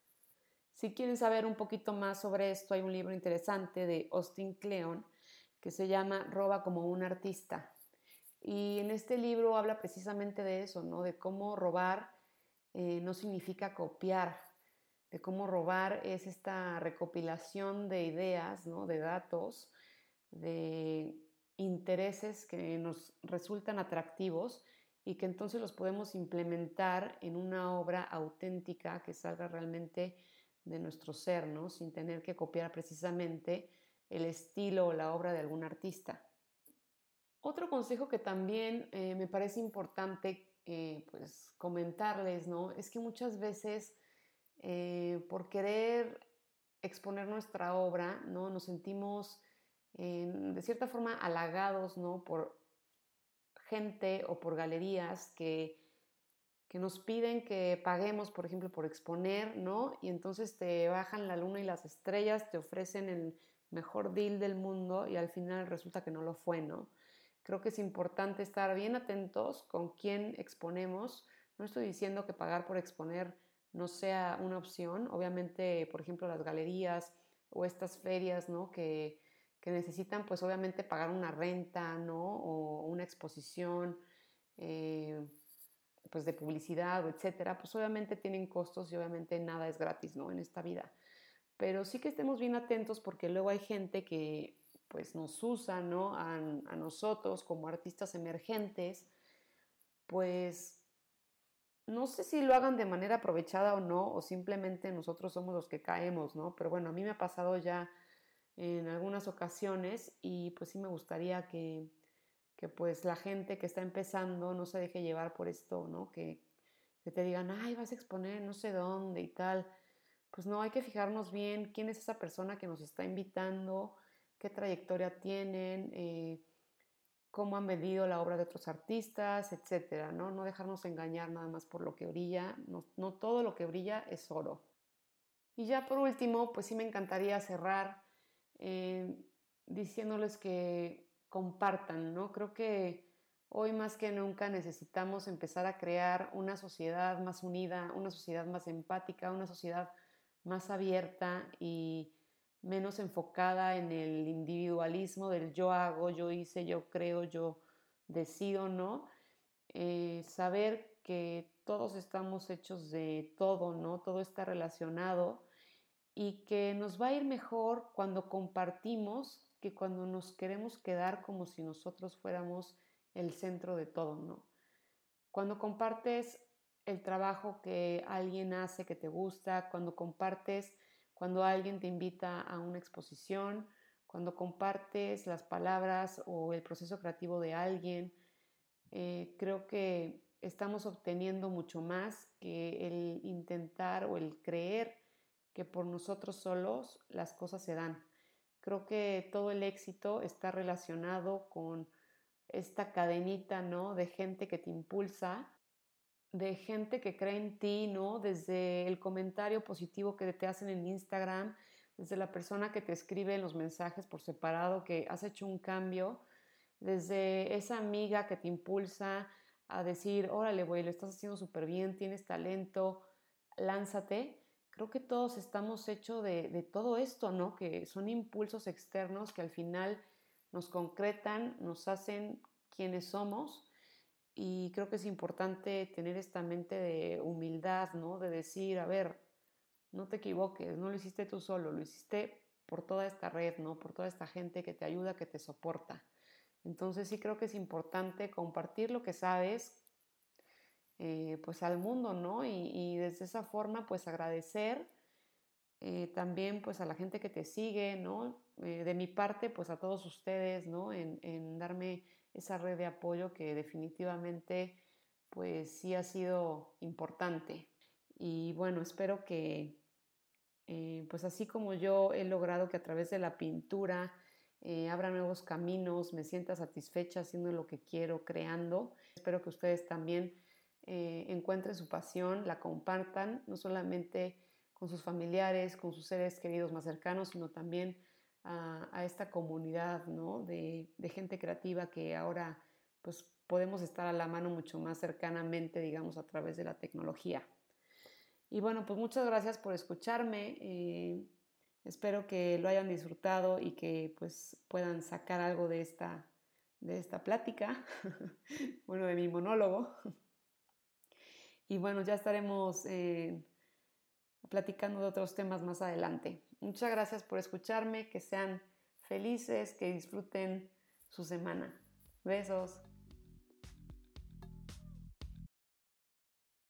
Si 0.73 0.93
quieren 0.93 1.17
saber 1.17 1.47
un 1.47 1.55
poquito 1.55 1.93
más 1.93 2.21
sobre 2.21 2.51
esto, 2.51 2.75
hay 2.75 2.83
un 2.83 2.93
libro 2.93 3.13
interesante 3.13 3.87
de 3.87 4.09
Austin 4.11 4.55
Kleon 4.55 5.05
que 5.61 5.71
se 5.71 5.89
llama 5.89 6.25
Roba 6.31 6.63
como 6.63 6.89
un 6.89 7.03
artista. 7.03 7.74
Y 8.47 8.79
en 8.79 8.91
este 8.91 9.17
libro 9.17 9.57
habla 9.57 9.79
precisamente 9.79 10.45
de 10.45 10.63
eso, 10.63 10.83
¿no? 10.83 11.03
De 11.03 11.17
cómo 11.17 11.57
robar 11.57 12.11
eh, 12.75 13.01
no 13.01 13.15
significa 13.15 13.75
copiar, 13.75 14.39
de 15.11 15.19
cómo 15.21 15.47
robar 15.47 16.03
es 16.05 16.27
esta 16.27 16.79
recopilación 16.79 17.89
de 17.89 18.05
ideas, 18.05 18.67
¿no? 18.67 18.87
De 18.87 18.99
datos, 18.99 19.73
de 20.31 21.17
intereses 21.57 22.45
que 22.45 22.77
nos 22.77 23.15
resultan 23.23 23.79
atractivos 23.79 24.63
y 25.07 25.15
que 25.15 25.25
entonces 25.25 25.61
los 25.61 25.73
podemos 25.73 26.15
implementar 26.15 27.17
en 27.23 27.37
una 27.37 27.79
obra 27.79 28.03
auténtica 28.03 29.03
que 29.03 29.15
salga 29.15 29.49
realmente 29.49 30.17
de 30.65 30.79
nuestro 30.79 31.13
ser, 31.13 31.47
¿no? 31.47 31.71
sin 31.71 31.93
tener 31.93 32.23
que 32.23 32.37
copiar 32.37 32.73
precisamente 32.73 33.71
el 34.11 34.25
estilo 34.25 34.89
o 34.89 34.93
la 34.93 35.15
obra 35.15 35.33
de 35.33 35.41
algún 35.41 35.63
artista. 35.63 36.27
Otro 37.47 37.69
consejo 37.69 38.09
que 38.09 38.19
también 38.19 38.89
eh, 38.91 39.15
me 39.15 39.27
parece 39.27 39.61
importante 39.61 40.49
eh, 40.65 41.05
pues 41.11 41.53
comentarles, 41.59 42.49
¿no? 42.49 42.71
Es 42.71 42.89
que 42.89 42.99
muchas 42.99 43.39
veces 43.39 43.95
eh, 44.63 45.23
por 45.29 45.51
querer 45.51 46.19
exponer 46.81 47.29
nuestra 47.29 47.75
obra, 47.75 48.23
¿no? 48.27 48.49
Nos 48.49 48.65
sentimos 48.65 49.39
de 49.93 50.61
cierta 50.61 50.89
forma 50.89 51.19
halagados, 51.19 51.99
¿no? 51.99 52.25
Por 52.25 52.59
gente 53.69 54.25
o 54.27 54.41
por 54.41 54.57
galerías 54.57 55.31
que, 55.37 55.79
que 56.67 56.79
nos 56.79 56.99
piden 56.99 57.45
que 57.45 57.79
paguemos, 57.85 58.31
por 58.31 58.47
ejemplo, 58.47 58.73
por 58.73 58.87
exponer, 58.87 59.55
¿no? 59.55 59.99
Y 60.01 60.09
entonces 60.09 60.57
te 60.57 60.89
bajan 60.89 61.29
la 61.29 61.37
luna 61.37 61.61
y 61.61 61.65
las 61.65 61.85
estrellas, 61.85 62.51
te 62.51 62.57
ofrecen 62.57 63.11
el 63.11 63.39
mejor 63.71 64.15
deal 64.15 64.41
del 64.41 64.55
mundo 64.55 65.07
y 65.07 65.17
al 65.17 65.29
final 65.29 65.67
resulta 65.67 66.03
que 66.03 66.11
no 66.11 66.23
lo 66.23 66.35
fue, 66.35 66.63
¿no? 66.63 66.89
Creo 67.45 67.61
que 67.61 67.69
es 67.69 67.79
importante 67.79 68.43
estar 68.43 68.75
bien 68.75 68.97
atentos 68.97 69.65
con 69.65 69.91
quién 69.91 70.35
exponemos. 70.39 71.27
No 71.59 71.67
estoy 71.67 71.85
diciendo 71.85 72.25
que 72.25 72.33
pagar 72.33 72.67
por 72.67 72.79
exponer 72.79 73.39
no 73.73 73.87
sea 73.87 74.39
una 74.41 74.57
opción. 74.57 75.09
Obviamente, 75.11 75.87
por 75.93 76.01
ejemplo, 76.01 76.27
las 76.27 76.43
galerías 76.43 77.13
o 77.51 77.67
estas 77.67 77.99
ferias, 77.99 78.49
¿no? 78.49 78.71
Que, 78.71 79.21
necesitan, 79.67 80.27
pues 80.27 80.43
obviamente, 80.43 80.85
pagar 80.85 81.11
una 81.11 81.31
renta, 81.31 81.97
¿no? 81.99 82.23
O 82.23 82.87
una 82.87 83.03
exposición, 83.03 83.99
eh, 84.59 85.27
pues 86.11 86.25
de 86.25 86.33
publicidad, 86.33 87.07
etcétera. 87.09 87.59
Pues 87.59 87.75
obviamente 87.75 88.17
tienen 88.17 88.47
costos 88.47 88.91
y 88.93 88.97
obviamente 88.97 89.39
nada 89.39 89.69
es 89.69 89.79
gratis, 89.79 90.17
¿no? 90.17 90.31
En 90.31 90.39
esta 90.39 90.63
vida. 90.63 90.93
Pero 91.57 91.85
sí 91.85 91.99
que 91.99 92.09
estemos 92.09 92.41
bien 92.41 92.55
atentos 92.55 93.01
porque 93.01 93.29
luego 93.29 93.51
hay 93.51 93.59
gente 93.59 94.05
que 94.05 94.59
pues 94.89 95.15
nos 95.15 95.43
usa, 95.43 95.81
¿no? 95.81 96.17
A, 96.17 96.37
a 96.37 96.77
nosotros 96.77 97.43
como 97.43 97.69
artistas 97.69 98.15
emergentes, 98.15 99.07
pues 100.07 100.81
no 101.87 102.07
sé 102.07 102.25
si 102.25 102.41
lo 102.43 102.55
hagan 102.55 102.77
de 102.77 102.87
manera 102.87 103.17
aprovechada 103.17 103.75
o 103.75 103.81
no, 103.81 104.13
o 104.13 104.23
simplemente 104.23 104.91
nosotros 104.93 105.33
somos 105.33 105.55
los 105.55 105.69
que 105.69 105.83
caemos, 105.83 106.35
¿no? 106.35 106.57
Pero 106.57 106.71
bueno, 106.71 106.89
a 106.89 106.93
mí 106.93 107.03
me 107.03 107.11
ha 107.11 107.19
pasado 107.19 107.57
ya 107.59 107.91
en 108.57 108.89
algunas 108.89 109.29
ocasiones 109.29 110.13
y 110.23 110.51
pues 110.51 110.71
sí 110.71 110.79
me 110.79 110.89
gustaría 110.89 111.47
que, 111.49 111.91
que 112.57 112.69
pues 112.69 113.05
la 113.05 113.17
gente 113.17 113.59
que 113.59 113.67
está 113.67 113.83
empezando 113.83 114.55
no 114.55 114.65
se 114.65 114.79
deje 114.79 115.03
llevar 115.03 115.35
por 115.35 115.49
esto, 115.49 115.87
¿no? 115.89 116.11
Que, 116.11 116.41
que 117.03 117.11
te 117.11 117.23
digan, 117.23 117.51
ay, 117.51 117.75
vas 117.75 117.93
a 117.93 117.95
exponer 117.95 118.41
no 118.43 118.55
sé 118.55 118.73
dónde 118.73 119.21
y 119.21 119.29
tal. 119.29 119.67
Pues 120.31 120.47
no, 120.47 120.63
hay 120.63 120.71
que 120.71 120.83
fijarnos 120.83 121.33
bien 121.33 121.73
quién 121.73 121.89
es 121.89 121.99
esa 121.99 122.19
persona 122.19 122.57
que 122.59 122.67
nos 122.67 122.81
está 122.81 123.05
invitando, 123.05 123.95
qué 124.45 124.51
trayectoria 124.51 125.21
tienen, 125.21 125.91
eh, 125.95 126.39
cómo 127.31 127.57
han 127.57 127.67
vendido 127.67 128.07
la 128.07 128.21
obra 128.21 128.37
de 128.37 128.43
otros 128.43 128.69
artistas, 128.69 129.55
etcétera, 129.55 130.13
¿no? 130.13 130.33
No 130.33 130.45
dejarnos 130.45 130.85
engañar 130.85 131.31
nada 131.31 131.47
más 131.47 131.65
por 131.65 131.81
lo 131.81 131.95
que 131.95 132.05
brilla, 132.05 132.55
no, 132.67 133.15
todo 133.15 133.43
lo 133.43 133.55
que 133.55 133.65
brilla 133.65 134.05
es 134.11 134.31
oro. 134.31 134.61
Y 135.57 135.65
ya 135.65 135.87
por 135.87 135.97
último, 135.97 136.53
pues 136.53 136.67
sí 136.67 136.75
me 136.75 136.87
encantaría 136.87 137.41
cerrar 137.41 138.03
eh, 138.59 139.17
diciéndoles 139.65 140.37
que 140.37 141.09
compartan, 141.31 142.13
¿no? 142.13 142.31
Creo 142.31 142.53
que 142.53 143.09
hoy 143.49 143.73
más 143.73 143.97
que 143.97 144.13
nunca 144.13 144.51
necesitamos 144.51 145.27
empezar 145.27 145.65
a 145.65 145.79
crear 145.79 146.29
una 146.35 146.59
sociedad 146.59 147.19
más 147.19 147.43
unida, 147.43 147.93
una 147.97 148.11
sociedad 148.11 148.45
más 148.45 148.69
empática, 148.69 149.33
una 149.33 149.47
sociedad 149.47 149.91
más 150.43 150.69
abierta 150.69 151.49
y 151.59 152.13
menos 152.65 152.99
enfocada 152.99 153.77
en 153.77 153.93
el 153.93 154.27
individualismo 154.27 155.29
del 155.29 155.53
yo 155.53 155.71
hago, 155.71 156.11
yo 156.11 156.31
hice, 156.31 156.65
yo 156.65 156.89
creo, 156.89 157.25
yo 157.25 157.61
decido, 158.09 158.69
¿no? 158.69 159.09
Eh, 159.69 160.25
saber 160.27 160.99
que 161.03 161.53
todos 161.65 161.95
estamos 161.95 162.49
hechos 162.51 162.91
de 162.91 163.35
todo, 163.37 163.75
¿no? 163.75 164.01
Todo 164.01 164.21
está 164.21 164.45
relacionado 164.45 165.45
y 166.15 166.45
que 166.45 166.75
nos 166.75 167.01
va 167.01 167.09
a 167.09 167.13
ir 167.13 167.25
mejor 167.25 167.91
cuando 167.95 168.29
compartimos 168.29 169.47
que 169.61 169.75
cuando 169.75 170.07
nos 170.07 170.33
queremos 170.33 170.79
quedar 170.79 171.23
como 171.23 171.47
si 171.47 171.63
nosotros 171.63 172.17
fuéramos 172.17 172.77
el 173.15 173.33
centro 173.33 173.77
de 173.77 173.87
todo, 173.87 174.17
¿no? 174.17 174.47
Cuando 175.31 175.59
compartes 175.59 176.41
el 176.87 177.03
trabajo 177.03 177.61
que 177.63 178.05
alguien 178.09 178.53
hace 178.53 178.85
que 178.85 178.95
te 178.95 179.09
gusta, 179.09 179.69
cuando 179.71 179.97
compartes 179.97 180.75
cuando 181.15 181.45
alguien 181.45 181.81
te 181.81 181.87
invita 181.87 182.41
a 182.41 182.59
una 182.59 182.79
exposición, 182.79 183.67
cuando 184.07 184.35
compartes 184.35 185.27
las 185.27 185.43
palabras 185.43 186.23
o 186.27 186.53
el 186.53 186.63
proceso 186.63 186.99
creativo 186.99 187.41
de 187.41 187.55
alguien, 187.55 188.13
eh, 188.93 189.35
creo 189.39 189.67
que 189.67 190.25
estamos 190.41 190.87
obteniendo 190.87 191.49
mucho 191.49 191.81
más 191.81 192.29
que 192.39 192.87
el 192.87 193.21
intentar 193.25 194.05
o 194.05 194.17
el 194.17 194.41
creer 194.43 194.99
que 195.53 195.65
por 195.65 195.87
nosotros 195.87 196.37
solos 196.37 197.01
las 197.09 197.33
cosas 197.33 197.63
se 197.63 197.75
dan. 197.75 198.05
Creo 198.61 198.87
que 198.87 199.29
todo 199.33 199.51
el 199.51 199.63
éxito 199.63 200.21
está 200.21 200.51
relacionado 200.51 201.49
con 201.49 201.89
esta 202.49 202.93
cadenita, 202.93 203.63
¿no? 203.63 203.95
De 203.95 204.07
gente 204.07 204.49
que 204.49 204.59
te 204.59 204.71
impulsa 204.71 205.54
de 206.35 206.57
gente 206.57 207.01
que 207.01 207.17
cree 207.17 207.37
en 207.37 207.61
ti, 207.61 207.87
¿no? 207.87 208.19
Desde 208.19 208.89
el 208.89 208.99
comentario 208.99 209.63
positivo 209.63 210.17
que 210.17 210.33
te 210.33 210.49
hacen 210.49 210.69
en 210.69 210.85
Instagram, 210.85 211.55
desde 211.97 212.17
la 212.17 212.33
persona 212.33 212.73
que 212.73 212.81
te 212.81 212.93
escribe 212.93 213.39
los 213.39 213.55
mensajes 213.55 214.05
por 214.05 214.21
separado, 214.21 214.83
que 214.83 215.07
has 215.09 215.23
hecho 215.23 215.47
un 215.47 215.61
cambio, 215.61 216.19
desde 216.81 217.55
esa 217.55 217.79
amiga 217.79 218.27
que 218.27 218.37
te 218.37 218.49
impulsa 218.49 219.31
a 219.69 219.85
decir, 219.85 220.29
órale, 220.29 220.65
güey, 220.65 220.83
lo 220.83 220.91
estás 220.91 221.15
haciendo 221.15 221.37
súper 221.37 221.67
bien, 221.67 221.97
tienes 221.97 222.27
talento, 222.27 223.03
lánzate. 223.57 224.45
Creo 224.71 224.91
que 224.91 224.99
todos 224.99 225.39
estamos 225.39 225.89
hechos 225.89 226.25
de, 226.25 226.49
de 226.49 226.65
todo 226.65 226.97
esto, 226.97 227.31
¿no? 227.31 227.55
Que 227.55 227.87
son 227.87 228.09
impulsos 228.09 228.67
externos 228.67 229.33
que 229.33 229.43
al 229.43 229.51
final 229.51 230.03
nos 230.51 230.69
concretan, 230.69 231.57
nos 231.61 231.87
hacen 231.87 232.43
quienes 232.71 233.05
somos 233.07 233.71
y 234.35 234.73
creo 234.73 234.89
que 234.89 234.97
es 234.97 235.07
importante 235.07 235.87
tener 235.95 236.17
esta 236.17 236.43
mente 236.43 236.75
de 236.75 237.21
humildad, 237.21 237.93
¿no? 237.95 238.19
De 238.19 238.31
decir, 238.31 238.79
a 238.79 238.87
ver, 238.87 239.21
no 239.93 240.09
te 240.09 240.17
equivoques, 240.17 240.77
no 240.77 240.91
lo 240.91 240.97
hiciste 240.97 241.25
tú 241.25 241.41
solo, 241.41 241.71
lo 241.71 241.81
hiciste 241.81 242.43
por 242.67 242.83
toda 242.83 243.07
esta 243.07 243.29
red, 243.29 243.59
¿no? 243.59 243.79
Por 243.79 243.93
toda 243.93 244.09
esta 244.09 244.27
gente 244.27 244.63
que 244.63 244.75
te 244.75 244.85
ayuda, 244.85 245.15
que 245.15 245.27
te 245.27 245.39
soporta. 245.39 246.05
Entonces 246.65 247.09
sí 247.09 247.19
creo 247.19 247.37
que 247.37 247.45
es 247.45 247.55
importante 247.55 248.31
compartir 248.31 248.91
lo 248.91 249.03
que 249.03 249.13
sabes, 249.13 249.87
eh, 250.99 251.39
pues 251.45 251.63
al 251.63 251.79
mundo, 251.79 252.13
¿no? 252.13 252.45
Y, 252.45 252.97
desde 252.97 253.27
esa 253.27 253.43
forma, 253.43 253.87
pues 253.87 254.09
agradecer 254.09 254.89
eh, 255.81 256.09
también, 256.09 256.63
pues 256.63 256.81
a 256.81 256.87
la 256.87 256.95
gente 256.95 257.21
que 257.21 257.29
te 257.29 257.45
sigue, 257.45 257.97
¿no? 257.97 258.43
Eh, 258.63 258.83
de 258.85 258.95
mi 258.95 259.07
parte, 259.07 259.51
pues 259.51 259.71
a 259.71 259.79
todos 259.79 260.07
ustedes, 260.07 260.67
¿no? 260.67 260.93
En, 260.93 261.19
en 261.23 261.59
darme 261.59 262.05
esa 262.35 262.59
red 262.59 262.77
de 262.77 262.87
apoyo 262.87 263.33
que 263.33 263.55
definitivamente 263.55 264.77
pues 265.31 265.71
sí 265.79 265.95
ha 265.95 266.03
sido 266.03 266.77
importante. 266.81 267.69
Y 268.17 268.53
bueno, 268.53 268.83
espero 268.83 269.25
que 269.25 269.81
eh, 270.67 271.07
pues 271.11 271.25
así 271.25 271.47
como 271.47 271.75
yo 271.75 272.13
he 272.15 272.25
logrado 272.25 272.69
que 272.69 272.77
a 272.77 272.83
través 272.83 273.11
de 273.11 273.19
la 273.19 273.37
pintura 273.37 274.13
eh, 274.61 274.89
abra 274.89 275.11
nuevos 275.11 275.43
caminos, 275.43 276.15
me 276.15 276.25
sienta 276.25 276.57
satisfecha 276.57 277.21
haciendo 277.21 277.53
lo 277.53 277.67
que 277.67 277.83
quiero, 277.83 278.25
creando. 278.25 278.95
Espero 279.15 279.43
que 279.43 279.51
ustedes 279.51 279.87
también 279.87 280.35
eh, 280.87 281.27
encuentren 281.29 281.75
su 281.75 281.89
pasión, 281.89 282.47
la 282.47 282.61
compartan, 282.61 283.43
no 283.47 283.57
solamente 283.57 284.39
con 284.73 284.89
sus 284.89 285.03
familiares, 285.03 285.77
con 285.77 285.93
sus 285.93 286.07
seres 286.07 286.41
queridos 286.41 286.73
más 286.73 286.85
cercanos, 286.85 287.31
sino 287.31 287.51
también 287.51 287.97
a, 288.45 289.05
esta 289.05 289.31
comunidad 289.31 290.07
¿no? 290.07 290.41
de, 290.45 290.89
gente 291.13 291.39
creativa 291.39 291.91
que 291.91 292.15
ahora 292.15 292.63
pues, 293.03 293.25
podemos 293.47 293.83
estar 293.83 294.07
a 294.07 294.13
la 294.13 294.27
mano 294.27 294.51
mucho 294.51 294.79
más 294.79 294.99
cercanamente, 294.99 295.81
digamos, 295.81 296.17
a 296.17 296.27
través 296.27 296.57
de 296.57 296.65
la 296.65 296.75
tecnología. 296.75 297.43
Y 298.51 298.61
bueno, 298.61 298.87
pues 298.87 298.99
muchas 298.99 299.27
gracias 299.27 299.59
por 299.59 299.75
escucharme. 299.75 300.57
Eh, 300.61 301.27
espero 301.85 302.27
que 302.27 302.59
lo 302.59 302.69
hayan 302.69 302.89
disfrutado 302.89 303.59
y 303.59 303.73
que 303.73 304.15
pues 304.19 304.57
puedan 304.69 305.03
sacar 305.03 305.41
algo 305.41 305.67
de 305.69 305.81
esta, 305.81 306.27
de 306.81 306.99
esta 306.99 307.25
plática, 307.25 307.85
bueno, 308.87 309.07
de 309.07 309.15
mi 309.15 309.29
monólogo. 309.29 309.97
Y 311.67 311.79
bueno, 311.79 312.03
ya 312.03 312.15
estaremos 312.15 312.85
eh, 312.87 313.43
platicando 314.55 315.01
de 315.01 315.07
otros 315.07 315.35
temas 315.35 315.63
más 315.63 315.83
adelante. 315.83 316.41
Muchas 316.61 316.89
gracias 316.89 317.25
por 317.25 317.41
escucharme, 317.41 318.09
que 318.09 318.21
sean 318.21 318.63
felices, 319.01 319.75
que 319.75 319.93
disfruten 319.93 320.71
su 321.09 321.25
semana. 321.25 321.75
Besos. 322.23 322.81